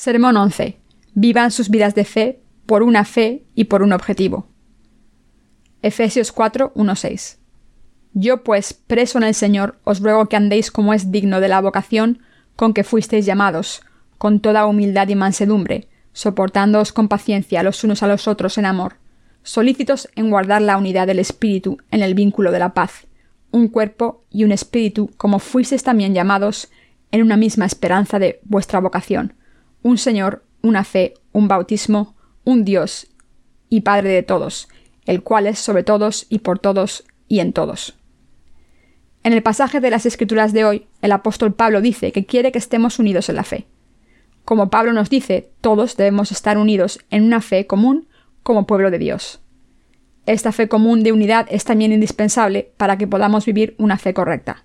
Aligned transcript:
Sermón 0.00 0.38
11. 0.38 0.78
Vivan 1.12 1.50
sus 1.50 1.68
vidas 1.68 1.94
de 1.94 2.06
fe 2.06 2.40
por 2.64 2.82
una 2.82 3.04
fe 3.04 3.44
y 3.54 3.64
por 3.64 3.82
un 3.82 3.92
objetivo. 3.92 4.46
Efesios 5.82 6.32
4, 6.32 6.72
1, 6.74 6.96
6. 6.96 7.38
Yo 8.14 8.42
pues, 8.42 8.72
preso 8.72 9.18
en 9.18 9.24
el 9.24 9.34
Señor, 9.34 9.78
os 9.84 10.00
ruego 10.00 10.24
que 10.24 10.36
andéis 10.36 10.70
como 10.70 10.94
es 10.94 11.10
digno 11.12 11.38
de 11.38 11.48
la 11.48 11.60
vocación 11.60 12.22
con 12.56 12.72
que 12.72 12.82
fuisteis 12.82 13.26
llamados, 13.26 13.82
con 14.16 14.40
toda 14.40 14.64
humildad 14.64 15.06
y 15.08 15.16
mansedumbre, 15.16 15.88
soportándoos 16.14 16.94
con 16.94 17.08
paciencia 17.08 17.62
los 17.62 17.84
unos 17.84 18.02
a 18.02 18.06
los 18.06 18.26
otros 18.26 18.56
en 18.56 18.64
amor, 18.64 18.94
solícitos 19.42 20.08
en 20.16 20.30
guardar 20.30 20.62
la 20.62 20.78
unidad 20.78 21.08
del 21.08 21.18
Espíritu 21.18 21.76
en 21.90 22.00
el 22.02 22.14
vínculo 22.14 22.52
de 22.52 22.58
la 22.58 22.72
paz, 22.72 23.06
un 23.50 23.68
cuerpo 23.68 24.24
y 24.30 24.44
un 24.44 24.52
espíritu 24.52 25.10
como 25.18 25.40
fuisteis 25.40 25.82
también 25.82 26.14
llamados 26.14 26.70
en 27.12 27.20
una 27.20 27.36
misma 27.36 27.66
esperanza 27.66 28.18
de 28.18 28.40
vuestra 28.44 28.80
vocación, 28.80 29.34
un 29.82 29.98
Señor, 29.98 30.44
una 30.62 30.84
fe, 30.84 31.14
un 31.32 31.48
bautismo, 31.48 32.14
un 32.44 32.64
Dios 32.64 33.08
y 33.68 33.82
Padre 33.82 34.10
de 34.10 34.22
todos, 34.22 34.68
el 35.06 35.22
cual 35.22 35.46
es 35.46 35.58
sobre 35.58 35.82
todos 35.82 36.26
y 36.28 36.40
por 36.40 36.58
todos 36.58 37.04
y 37.28 37.40
en 37.40 37.52
todos. 37.52 37.96
En 39.22 39.32
el 39.32 39.42
pasaje 39.42 39.80
de 39.80 39.90
las 39.90 40.06
Escrituras 40.06 40.52
de 40.52 40.64
hoy, 40.64 40.86
el 41.02 41.12
apóstol 41.12 41.52
Pablo 41.52 41.80
dice 41.80 42.12
que 42.12 42.24
quiere 42.24 42.52
que 42.52 42.58
estemos 42.58 42.98
unidos 42.98 43.28
en 43.28 43.36
la 43.36 43.44
fe. 43.44 43.66
Como 44.44 44.70
Pablo 44.70 44.92
nos 44.92 45.10
dice, 45.10 45.50
todos 45.60 45.96
debemos 45.96 46.32
estar 46.32 46.58
unidos 46.58 47.00
en 47.10 47.24
una 47.24 47.40
fe 47.40 47.66
común 47.66 48.08
como 48.42 48.66
pueblo 48.66 48.90
de 48.90 48.98
Dios. 48.98 49.40
Esta 50.26 50.52
fe 50.52 50.68
común 50.68 51.02
de 51.02 51.12
unidad 51.12 51.46
es 51.50 51.64
también 51.64 51.92
indispensable 51.92 52.72
para 52.76 52.96
que 52.96 53.06
podamos 53.06 53.44
vivir 53.44 53.74
una 53.78 53.98
fe 53.98 54.14
correcta. 54.14 54.64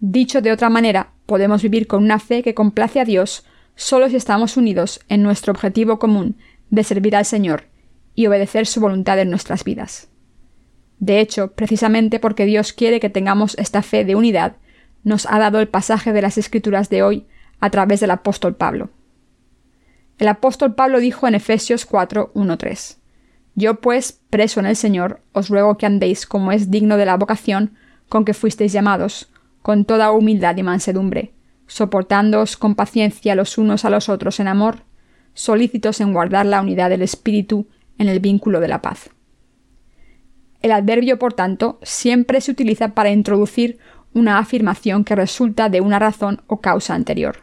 Dicho 0.00 0.40
de 0.40 0.52
otra 0.52 0.70
manera, 0.70 1.12
podemos 1.26 1.62
vivir 1.62 1.86
con 1.86 2.02
una 2.02 2.18
fe 2.18 2.42
que 2.42 2.54
complace 2.54 3.00
a 3.00 3.04
Dios 3.04 3.44
solo 3.78 4.10
si 4.10 4.16
estamos 4.16 4.56
unidos 4.56 5.00
en 5.08 5.22
nuestro 5.22 5.52
objetivo 5.52 6.00
común 6.00 6.36
de 6.68 6.82
servir 6.82 7.14
al 7.14 7.24
Señor 7.24 7.68
y 8.16 8.26
obedecer 8.26 8.66
su 8.66 8.80
voluntad 8.80 9.20
en 9.20 9.30
nuestras 9.30 9.62
vidas. 9.62 10.08
De 10.98 11.20
hecho, 11.20 11.52
precisamente 11.52 12.18
porque 12.18 12.44
Dios 12.44 12.72
quiere 12.72 12.98
que 12.98 13.08
tengamos 13.08 13.56
esta 13.56 13.82
fe 13.82 14.04
de 14.04 14.16
unidad, 14.16 14.56
nos 15.04 15.26
ha 15.26 15.38
dado 15.38 15.60
el 15.60 15.68
pasaje 15.68 16.12
de 16.12 16.20
las 16.22 16.38
Escrituras 16.38 16.90
de 16.90 17.04
hoy 17.04 17.26
a 17.60 17.70
través 17.70 18.00
del 18.00 18.10
apóstol 18.10 18.56
Pablo. 18.56 18.90
El 20.18 20.26
apóstol 20.26 20.74
Pablo 20.74 20.98
dijo 20.98 21.28
en 21.28 21.36
Efesios 21.36 21.86
4, 21.86 22.32
1, 22.34 22.58
3. 22.58 22.98
Yo 23.54 23.80
pues, 23.80 24.20
preso 24.28 24.58
en 24.58 24.66
el 24.66 24.74
Señor, 24.74 25.22
os 25.32 25.48
ruego 25.50 25.78
que 25.78 25.86
andéis 25.86 26.26
como 26.26 26.50
es 26.50 26.72
digno 26.72 26.96
de 26.96 27.06
la 27.06 27.16
vocación 27.16 27.76
con 28.08 28.24
que 28.24 28.34
fuisteis 28.34 28.72
llamados, 28.72 29.30
con 29.62 29.84
toda 29.84 30.10
humildad 30.10 30.56
y 30.56 30.64
mansedumbre, 30.64 31.32
soportándoos 31.68 32.56
con 32.56 32.74
paciencia 32.74 33.36
los 33.36 33.56
unos 33.56 33.84
a 33.84 33.90
los 33.90 34.08
otros 34.08 34.40
en 34.40 34.48
amor, 34.48 34.82
solícitos 35.34 36.00
en 36.00 36.12
guardar 36.12 36.46
la 36.46 36.60
unidad 36.60 36.90
del 36.90 37.02
Espíritu 37.02 37.68
en 37.98 38.08
el 38.08 38.18
vínculo 38.18 38.58
de 38.58 38.68
la 38.68 38.82
paz. 38.82 39.10
El 40.60 40.72
adverbio, 40.72 41.20
por 41.20 41.34
tanto, 41.34 41.78
siempre 41.82 42.40
se 42.40 42.50
utiliza 42.50 42.88
para 42.88 43.10
introducir 43.10 43.78
una 44.12 44.38
afirmación 44.38 45.04
que 45.04 45.14
resulta 45.14 45.68
de 45.68 45.80
una 45.80 46.00
razón 46.00 46.42
o 46.48 46.60
causa 46.60 46.94
anterior. 46.94 47.42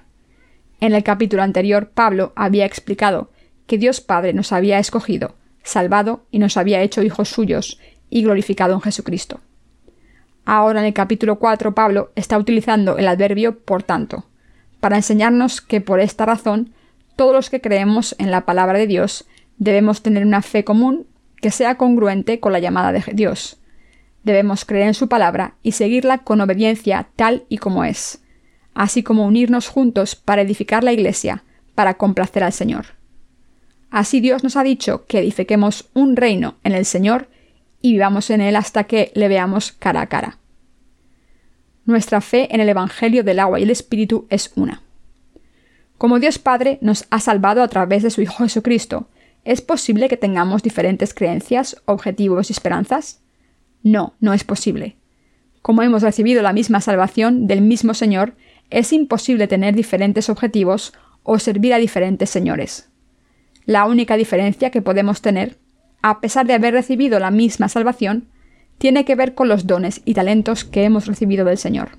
En 0.82 0.94
el 0.94 1.04
capítulo 1.04 1.42
anterior, 1.42 1.92
Pablo 1.94 2.34
había 2.36 2.66
explicado 2.66 3.32
que 3.68 3.78
Dios 3.78 4.02
Padre 4.02 4.34
nos 4.34 4.52
había 4.52 4.80
escogido, 4.80 5.36
salvado 5.64 6.26
y 6.32 6.40
nos 6.40 6.58
había 6.58 6.82
hecho 6.82 7.02
hijos 7.02 7.30
suyos 7.30 7.80
y 8.10 8.24
glorificado 8.24 8.74
en 8.74 8.82
Jesucristo. 8.82 9.40
Ahora 10.46 10.80
en 10.80 10.86
el 10.86 10.94
capítulo 10.94 11.40
4 11.40 11.74
Pablo 11.74 12.12
está 12.16 12.38
utilizando 12.38 12.98
el 12.98 13.08
adverbio 13.08 13.60
por 13.60 13.82
tanto, 13.82 14.26
para 14.80 14.96
enseñarnos 14.96 15.60
que 15.60 15.82
por 15.82 16.00
esta 16.00 16.26
razón 16.26 16.72
todos 17.16 17.34
los 17.34 17.50
que 17.50 17.62
creemos 17.62 18.16
en 18.20 18.30
la 18.30 18.46
palabra 18.46 18.78
de 18.78 18.86
Dios 18.86 19.26
debemos 19.58 20.04
tener 20.04 20.24
una 20.24 20.44
fe 20.44 20.64
común 20.64 21.08
que 21.42 21.50
sea 21.50 21.76
congruente 21.76 22.40
con 22.40 22.54
la 22.54 22.60
llamada 22.60 22.92
de 22.92 23.04
Dios. 23.14 23.58
Debemos 24.24 24.66
creer 24.66 24.88
en 24.88 24.94
su 24.94 25.08
palabra 25.08 25.56
y 25.64 25.74
seguirla 25.74 26.20
con 26.20 26.42
obediencia 26.42 27.08
tal 27.16 27.44
y 27.50 27.58
como 27.58 27.84
es, 27.84 28.22
así 28.74 29.02
como 29.02 29.26
unirnos 29.26 29.68
juntos 29.68 30.16
para 30.16 30.42
edificar 30.44 30.84
la 30.84 30.94
Iglesia, 30.94 31.44
para 31.74 31.96
complacer 31.96 32.44
al 32.44 32.54
Señor. 32.54 32.88
Así 33.90 34.20
Dios 34.20 34.44
nos 34.44 34.58
ha 34.58 34.64
dicho 34.64 35.06
que 35.06 35.20
edifiquemos 35.20 35.90
un 35.94 36.16
reino 36.16 36.56
en 36.64 36.74
el 36.74 36.86
Señor 36.86 37.30
y 37.86 37.92
vivamos 37.92 38.32
en 38.32 38.42
él 38.42 38.56
hasta 38.56 38.86
que 38.86 39.12
le 39.14 39.28
veamos 39.28 39.72
cara 39.72 40.02
a 40.02 40.08
cara. 40.08 40.40
Nuestra 41.86 42.20
fe 42.20 42.48
en 42.50 42.60
el 42.60 42.68
Evangelio 42.68 43.24
del 43.24 43.40
agua 43.40 43.60
y 43.60 43.64
el 43.64 43.70
Espíritu 43.70 44.26
es 44.32 44.52
una. 44.56 44.82
Como 46.00 46.18
Dios 46.18 46.40
Padre 46.40 46.80
nos 46.82 47.06
ha 47.12 47.20
salvado 47.20 47.62
a 47.62 47.68
través 47.68 48.02
de 48.02 48.10
su 48.10 48.24
Hijo 48.24 48.38
Jesucristo, 48.44 49.08
¿es 49.44 49.62
posible 49.62 50.10
que 50.10 50.18
tengamos 50.18 50.64
diferentes 50.64 51.14
creencias, 51.14 51.80
objetivos 51.86 52.50
y 52.50 52.54
esperanzas? 52.54 53.22
No, 53.84 54.16
no 54.20 54.34
es 54.34 54.44
posible. 54.44 54.96
Como 55.62 55.84
hemos 55.84 56.02
recibido 56.02 56.42
la 56.42 56.54
misma 56.54 56.82
salvación 56.82 57.46
del 57.46 57.62
mismo 57.62 57.94
Señor, 57.94 58.34
es 58.72 58.94
imposible 58.94 59.48
tener 59.48 59.76
diferentes 59.76 60.28
objetivos 60.32 60.94
o 61.22 61.38
servir 61.38 61.72
a 61.72 61.78
diferentes 61.78 62.32
señores. 62.32 62.90
La 63.66 63.86
única 63.86 64.18
diferencia 64.18 64.72
que 64.72 64.82
podemos 64.82 65.22
tener 65.22 65.60
a 66.08 66.22
pesar 66.22 66.46
de 66.46 66.54
haber 66.54 66.76
recibido 66.76 67.18
la 67.18 67.32
misma 67.32 67.68
salvación, 67.68 68.28
tiene 68.78 69.06
que 69.06 69.16
ver 69.16 69.34
con 69.34 69.48
los 69.48 69.66
dones 69.66 70.04
y 70.06 70.14
talentos 70.14 70.64
que 70.64 70.84
hemos 70.84 71.08
recibido 71.08 71.46
del 71.46 71.58
Señor. 71.58 71.98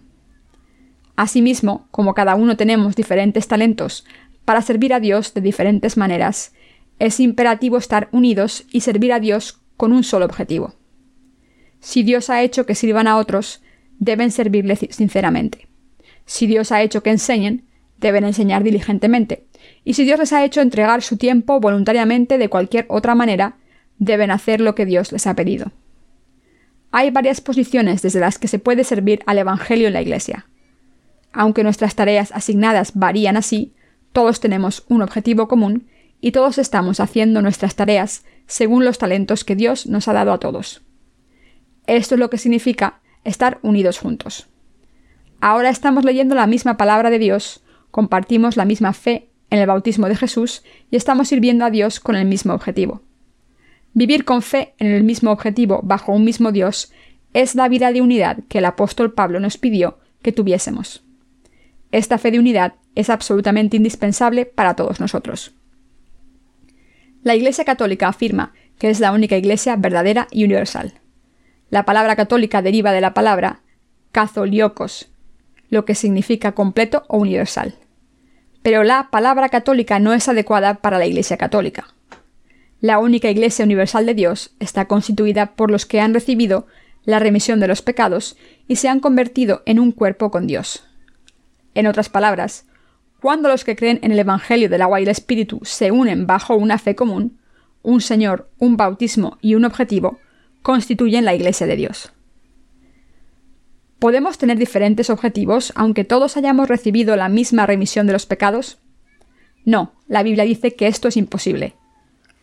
Asimismo, 1.17 1.89
como 1.91 2.15
cada 2.15 2.37
uno 2.37 2.57
tenemos 2.57 2.95
diferentes 2.95 3.49
talentos 3.49 4.05
para 4.45 4.63
servir 4.63 4.95
a 4.95 5.01
Dios 5.01 5.35
de 5.35 5.41
diferentes 5.41 5.97
maneras, 5.97 6.53
es 7.01 7.19
imperativo 7.19 7.79
estar 7.79 8.09
unidos 8.13 8.65
y 8.71 8.83
servir 8.83 9.13
a 9.13 9.19
Dios 9.19 9.61
con 9.77 9.93
un 9.93 10.05
solo 10.05 10.25
objetivo. 10.25 10.75
Si 11.81 12.05
Dios 12.05 12.31
ha 12.31 12.43
hecho 12.43 12.65
que 12.65 12.77
sirvan 12.77 13.09
a 13.09 13.17
otros, 13.17 13.61
deben 13.99 14.31
servirle 14.31 14.77
sinceramente. 14.77 15.67
Si 16.27 16.47
Dios 16.47 16.71
ha 16.71 16.81
hecho 16.81 17.03
que 17.03 17.11
enseñen, 17.11 17.65
deben 17.99 18.23
enseñar 18.23 18.63
diligentemente. 18.63 19.49
Y 19.83 19.95
si 19.95 20.05
Dios 20.05 20.21
les 20.21 20.33
ha 20.33 20.45
hecho 20.45 20.61
entregar 20.61 21.03
su 21.03 21.17
tiempo 21.17 21.59
voluntariamente 21.59 22.39
de 22.39 22.49
cualquier 22.49 22.87
otra 22.89 23.17
manera, 23.17 23.57
deben 23.99 24.31
hacer 24.31 24.61
lo 24.61 24.75
que 24.75 24.87
Dios 24.87 25.13
les 25.13 25.27
ha 25.27 25.35
pedido. 25.35 25.73
Hay 26.91 27.11
varias 27.11 27.41
posiciones 27.41 28.03
desde 28.03 28.21
las 28.21 28.39
que 28.39 28.49
se 28.49 28.59
puede 28.59 28.85
servir 28.85 29.21
al 29.27 29.39
Evangelio 29.39 29.89
en 29.89 29.93
la 29.93 30.03
Iglesia. 30.03 30.47
Aunque 31.33 31.63
nuestras 31.63 31.95
tareas 31.95 32.33
asignadas 32.33 32.93
varían 32.95 33.37
así, 33.37 33.75
todos 34.13 34.41
tenemos 34.41 34.85
un 34.89 35.03
objetivo 35.03 35.49
común 35.49 35.89
y 36.21 36.33
todos 36.33 36.59
estamos 36.59 37.01
haciendo 37.01 37.43
nuestras 37.43 37.77
tareas 37.77 38.25
según 38.47 38.85
los 38.85 38.99
talentos 38.99 39.45
que 39.45 39.57
Dios 39.57 39.87
nos 39.87 40.09
ha 40.09 40.15
dado 40.15 40.33
a 40.33 40.41
todos. 40.41 40.83
Esto 41.87 42.15
es 42.15 42.19
lo 42.19 42.31
que 42.31 42.39
significa 42.39 43.01
estar 43.25 43.59
unidos 43.63 43.99
juntos. 43.99 44.49
Ahora 45.41 45.69
estamos 45.69 46.05
leyendo 46.05 46.35
la 46.35 46.47
misma 46.47 46.77
palabra 46.77 47.11
de 47.11 47.19
Dios, 47.19 47.63
compartimos 47.91 48.57
la 48.57 48.65
misma 48.65 48.93
fe 48.93 49.29
en 49.51 49.59
el 49.59 49.67
bautismo 49.67 50.09
de 50.09 50.17
Jesús 50.17 50.63
y 50.91 50.97
estamos 50.97 51.29
sirviendo 51.29 51.65
a 51.65 51.71
Dios 51.71 52.01
con 52.01 52.17
el 52.17 52.25
mismo 52.25 52.55
objetivo. 52.55 53.03
Vivir 53.97 54.27
con 54.27 54.43
fe 54.43 54.75
en 54.77 54.89
el 54.89 55.05
mismo 55.05 55.31
objetivo 55.31 55.81
bajo 55.83 56.13
un 56.13 56.23
mismo 56.23 56.53
Dios 56.53 56.93
es 57.33 57.55
la 57.55 57.67
vida 57.67 57.93
de 57.93 58.03
unidad 58.03 58.41
que 58.47 58.59
el 58.59 58.67
apóstol 58.67 59.15
Pablo 59.15 59.41
nos 59.41 59.57
pidió 59.57 59.97
que 60.21 60.33
tuviésemos. 60.33 61.03
Esta 61.93 62.19
fe 62.19 62.31
de 62.31 62.39
unidad 62.39 62.75
es 62.95 63.09
absolutamente 63.09 63.79
indispensable 63.79 64.45
para 64.45 64.77
todos 64.77 65.01
nosotros. 65.01 65.55
La 67.23 67.37
Iglesia 67.37 67.65
Católica 67.65 68.09
afirma 68.09 68.53
que 68.79 68.91
es 68.91 69.01
la 69.01 69.13
única 69.13 69.39
Iglesia 69.39 69.77
verdadera 69.77 70.29
y 70.31 70.45
universal. 70.45 70.93
La 71.71 71.87
palabra 71.87 72.17
católica 72.17 72.61
deriva 72.61 72.93
de 72.93 73.01
la 73.01 73.15
palabra 73.15 73.63
catholiocos, 74.13 75.09
lo 75.71 75.87
que 75.87 75.95
significa 75.95 76.53
completo 76.53 77.07
o 77.09 77.17
universal. 77.17 77.77
Pero 78.61 78.85
la 78.85 79.09
palabra 79.11 79.49
católica 79.49 79.99
no 80.01 80.13
es 80.13 80.29
adecuada 80.29 80.75
para 80.83 80.99
la 80.99 81.07
Iglesia 81.07 81.39
Católica. 81.39 81.96
La 82.81 82.99
única 82.99 83.31
Iglesia 83.31 83.65
universal 83.65 84.05
de 84.05 84.15
Dios 84.15 84.55
está 84.61 84.87
constituida 84.87 85.55
por 85.55 85.71
los 85.71 85.87
que 85.87 86.01
han 86.01 86.13
recibido 86.13 86.67
la 87.05 87.19
remisión 87.19 87.59
de 87.59 87.69
los 87.69 87.81
pecados 87.81 88.37
y 88.69 88.77
se 88.77 88.89
han 88.89 89.01
convertido 89.01 89.63
en 89.65 89.81
un 89.81 89.93
cuerpo 89.93 90.31
con 90.31 90.47
Dios. 90.47 90.85
En 91.75 91.87
otras 91.87 92.09
palabras, 92.11 92.67
cuando 93.21 93.49
los 93.49 93.65
que 93.65 93.77
creen 93.77 93.99
en 94.03 94.13
el 94.13 94.19
Evangelio 94.19 94.69
del 94.69 94.83
agua 94.83 95.01
y 95.01 95.05
el 95.05 95.09
Espíritu 95.09 95.61
se 95.63 95.91
unen 95.91 96.27
bajo 96.27 96.55
una 96.55 96.79
fe 96.79 96.95
común, 96.95 97.39
un 97.83 98.01
Señor, 98.01 98.51
un 98.59 98.77
bautismo 98.77 99.39
y 99.41 99.55
un 99.55 99.65
objetivo, 99.65 100.19
constituyen 100.63 101.25
la 101.25 101.35
Iglesia 101.35 101.67
de 101.67 101.77
Dios. 101.77 102.13
¿Podemos 103.99 104.37
tener 104.37 104.59
diferentes 104.59 105.09
objetivos 105.09 105.73
aunque 105.77 106.05
todos 106.05 106.37
hayamos 106.37 106.69
recibido 106.69 107.17
la 107.17 107.31
misma 107.31 107.65
remisión 107.65 108.07
de 108.07 108.13
los 108.13 108.27
pecados? 108.27 108.79
No, 109.65 109.95
la 110.09 110.23
Biblia 110.23 110.45
dice 110.45 110.75
que 110.75 110.87
esto 110.87 111.09
es 111.09 111.17
imposible. 111.17 111.75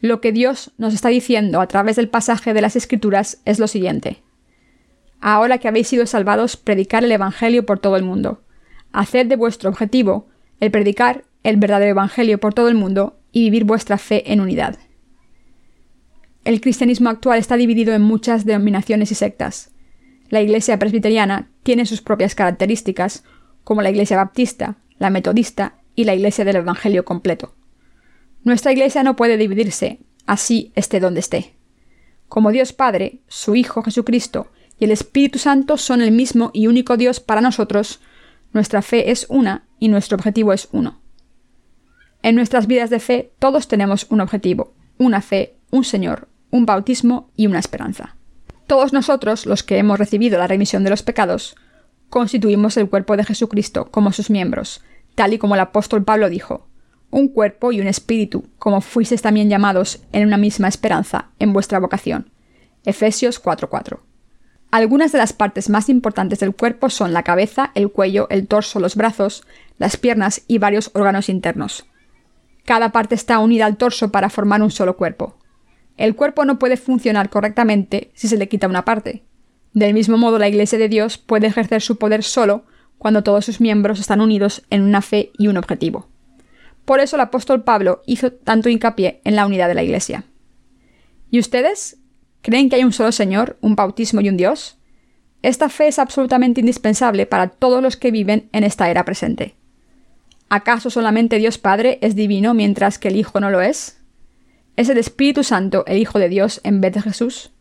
Lo 0.04 0.20
que 0.20 0.34
Dios 0.34 0.74
nos 0.78 0.94
está 0.94 1.08
diciendo 1.08 1.62
a 1.62 1.68
través 1.68 1.96
del 1.96 2.10
pasaje 2.10 2.54
de 2.54 2.60
las 2.60 2.76
Escrituras 2.76 3.42
es 3.46 3.58
lo 3.58 3.70
siguiente. 3.70 4.22
Ahora 5.22 5.60
que 5.60 5.70
habéis 5.70 5.88
sido 5.88 6.06
salvados, 6.08 6.58
predicar 6.58 7.06
el 7.06 7.12
Evangelio 7.14 7.66
por 7.66 7.80
todo 7.80 7.96
el 7.96 8.04
mundo. 8.04 8.44
Haced 8.92 9.28
de 9.28 9.38
vuestro 9.38 9.70
objetivo 9.70 10.28
el 10.60 10.72
predicar 10.72 11.24
el 11.44 11.56
verdadero 11.56 11.92
Evangelio 11.92 12.38
por 12.38 12.54
todo 12.54 12.68
el 12.68 12.76
mundo 12.76 13.18
y 13.32 13.44
vivir 13.44 13.64
vuestra 13.64 13.98
fe 13.98 14.34
en 14.34 14.42
unidad. 14.42 14.78
El 16.44 16.60
cristianismo 16.60 17.10
actual 17.10 17.40
está 17.40 17.56
dividido 17.56 17.94
en 17.94 18.02
muchas 18.02 18.44
denominaciones 18.44 19.10
y 19.14 19.16
sectas. 19.16 19.72
La 20.28 20.42
Iglesia 20.42 20.78
presbiteriana 20.80 21.48
tiene 21.64 21.86
sus 21.86 22.02
propias 22.02 22.36
características, 22.36 23.24
como 23.64 23.82
la 23.82 23.90
Iglesia 23.90 24.18
baptista, 24.18 24.76
la 25.00 25.10
metodista 25.10 25.76
y 25.96 26.04
la 26.04 26.14
Iglesia 26.14 26.44
del 26.44 26.58
Evangelio 26.58 27.06
completo. 27.06 27.56
Nuestra 28.44 28.74
Iglesia 28.74 29.04
no 29.04 29.16
puede 29.16 29.38
dividirse, 29.38 30.00
así 30.26 30.74
esté 30.76 31.00
donde 31.00 31.22
esté. 31.22 31.56
Como 32.28 32.52
Dios 32.52 32.74
Padre, 32.74 33.22
su 33.28 33.56
Hijo 33.56 33.84
Jesucristo 33.84 34.52
y 34.78 34.86
el 34.86 34.92
Espíritu 34.92 35.40
Santo 35.40 35.78
son 35.78 36.02
el 36.02 36.12
mismo 36.12 36.52
y 36.54 36.68
único 36.68 36.98
Dios 36.98 37.20
para 37.20 37.42
nosotros, 37.42 38.02
nuestra 38.52 38.82
fe 38.82 39.12
es 39.12 39.26
una 39.30 39.66
y 39.80 39.88
nuestro 39.88 40.18
objetivo 40.18 40.52
es 40.52 40.68
uno. 40.72 41.00
En 42.22 42.36
nuestras 42.36 42.68
vidas 42.68 42.90
de 42.90 43.00
fe 43.00 43.34
todos 43.40 43.68
tenemos 43.68 44.08
un 44.10 44.20
objetivo, 44.20 44.74
una 44.98 45.22
fe, 45.22 45.56
un 45.72 45.86
Señor, 45.86 46.28
un 46.52 46.66
bautismo 46.66 47.32
y 47.36 47.48
una 47.48 47.60
esperanza. 47.60 48.18
Todos 48.68 48.92
nosotros, 48.92 49.46
los 49.46 49.64
que 49.64 49.78
hemos 49.78 50.00
recibido 50.00 50.38
la 50.38 50.48
remisión 50.48 50.84
de 50.84 50.90
los 50.90 51.04
pecados, 51.04 51.56
constituimos 52.10 52.76
el 52.78 52.90
cuerpo 52.90 53.16
de 53.16 53.24
Jesucristo 53.24 53.90
como 53.90 54.12
sus 54.12 54.30
miembros, 54.30 54.82
tal 55.16 55.34
y 55.34 55.38
como 55.38 55.56
el 55.56 55.62
apóstol 55.62 56.04
Pablo 56.04 56.30
dijo, 56.30 56.68
un 57.14 57.28
cuerpo 57.28 57.72
y 57.72 57.80
un 57.80 57.88
espíritu, 57.88 58.46
como 58.58 58.82
fuisteis 58.82 59.22
también 59.22 59.50
llamados 59.50 60.02
en 60.12 60.28
una 60.28 60.38
misma 60.38 60.68
esperanza 60.68 61.30
en 61.40 61.54
vuestra 61.54 61.80
vocación. 61.80 62.32
Efesios 62.86 63.40
4:4. 63.42 64.00
Algunas 64.72 65.12
de 65.12 65.20
las 65.20 65.32
partes 65.32 65.70
más 65.70 65.88
importantes 65.88 66.40
del 66.40 66.56
cuerpo 66.56 66.90
son 66.90 67.14
la 67.14 67.22
cabeza, 67.22 67.72
el 67.76 67.92
cuello, 67.92 68.28
el 68.32 68.48
torso, 68.48 68.80
los 68.80 68.96
brazos, 68.96 69.44
las 69.78 69.98
piernas 69.98 70.42
y 70.48 70.58
varios 70.58 70.90
órganos 70.96 71.30
internos. 71.30 71.86
Cada 72.66 72.92
parte 72.92 73.14
está 73.14 73.38
unida 73.38 73.68
al 73.68 73.78
torso 73.78 74.12
para 74.12 74.32
formar 74.32 74.64
un 74.64 74.72
solo 74.72 74.98
cuerpo. 74.98 75.38
El 75.98 76.16
cuerpo 76.16 76.44
no 76.46 76.58
puede 76.58 76.78
funcionar 76.78 77.30
correctamente 77.30 78.10
si 78.16 78.28
se 78.28 78.38
le 78.38 78.50
quita 78.50 78.68
una 78.68 78.86
parte. 78.86 79.24
Del 79.74 79.94
mismo 79.94 80.18
modo, 80.18 80.40
la 80.40 80.48
Iglesia 80.48 80.80
de 80.80 80.90
Dios 80.90 81.20
puede 81.20 81.46
ejercer 81.46 81.84
su 81.84 81.98
poder 81.98 82.24
solo 82.24 82.64
cuando 82.98 83.22
todos 83.22 83.46
sus 83.46 83.62
miembros 83.62 84.00
están 84.00 84.22
unidos 84.22 84.64
en 84.72 84.82
una 84.82 85.04
fe 85.04 85.32
y 85.38 85.48
un 85.48 85.58
objetivo. 85.58 86.08
Por 86.86 87.00
eso 87.00 87.16
el 87.16 87.22
apóstol 87.22 87.64
Pablo 87.64 88.02
hizo 88.06 88.32
tanto 88.32 88.70
hincapié 88.70 89.22
en 89.24 89.36
la 89.36 89.46
unidad 89.46 89.68
de 89.68 89.76
la 89.76 89.84
Iglesia. 89.84 90.26
¿Y 91.30 91.40
ustedes? 91.40 91.98
¿Creen 92.42 92.70
que 92.70 92.76
hay 92.76 92.84
un 92.84 92.92
solo 92.92 93.12
Señor, 93.12 93.58
un 93.62 93.76
bautismo 93.76 94.22
y 94.22 94.30
un 94.30 94.38
Dios? 94.38 94.78
Esta 95.42 95.70
fe 95.70 95.88
es 95.88 96.00
absolutamente 96.00 96.62
indispensable 96.62 97.26
para 97.26 97.50
todos 97.50 97.82
los 97.82 97.98
que 97.98 98.12
viven 98.12 98.50
en 98.52 98.64
esta 98.64 98.90
era 98.90 99.06
presente. 99.06 99.56
¿Acaso 100.50 100.90
solamente 100.90 101.38
Dios 101.38 101.58
Padre 101.58 102.00
es 102.02 102.16
divino 102.16 102.54
mientras 102.54 103.00
que 103.00 103.08
el 103.08 103.16
Hijo 103.16 103.40
no 103.40 103.50
lo 103.50 103.62
es? 103.62 103.98
¿Es 104.76 104.90
el 104.90 104.98
Espíritu 104.98 105.44
Santo 105.44 105.84
el 105.86 105.98
Hijo 105.98 106.20
de 106.20 106.30
Dios 106.30 106.62
en 106.64 106.80
vez 106.80 106.94
de 106.94 107.02
Jesús? 107.02 107.52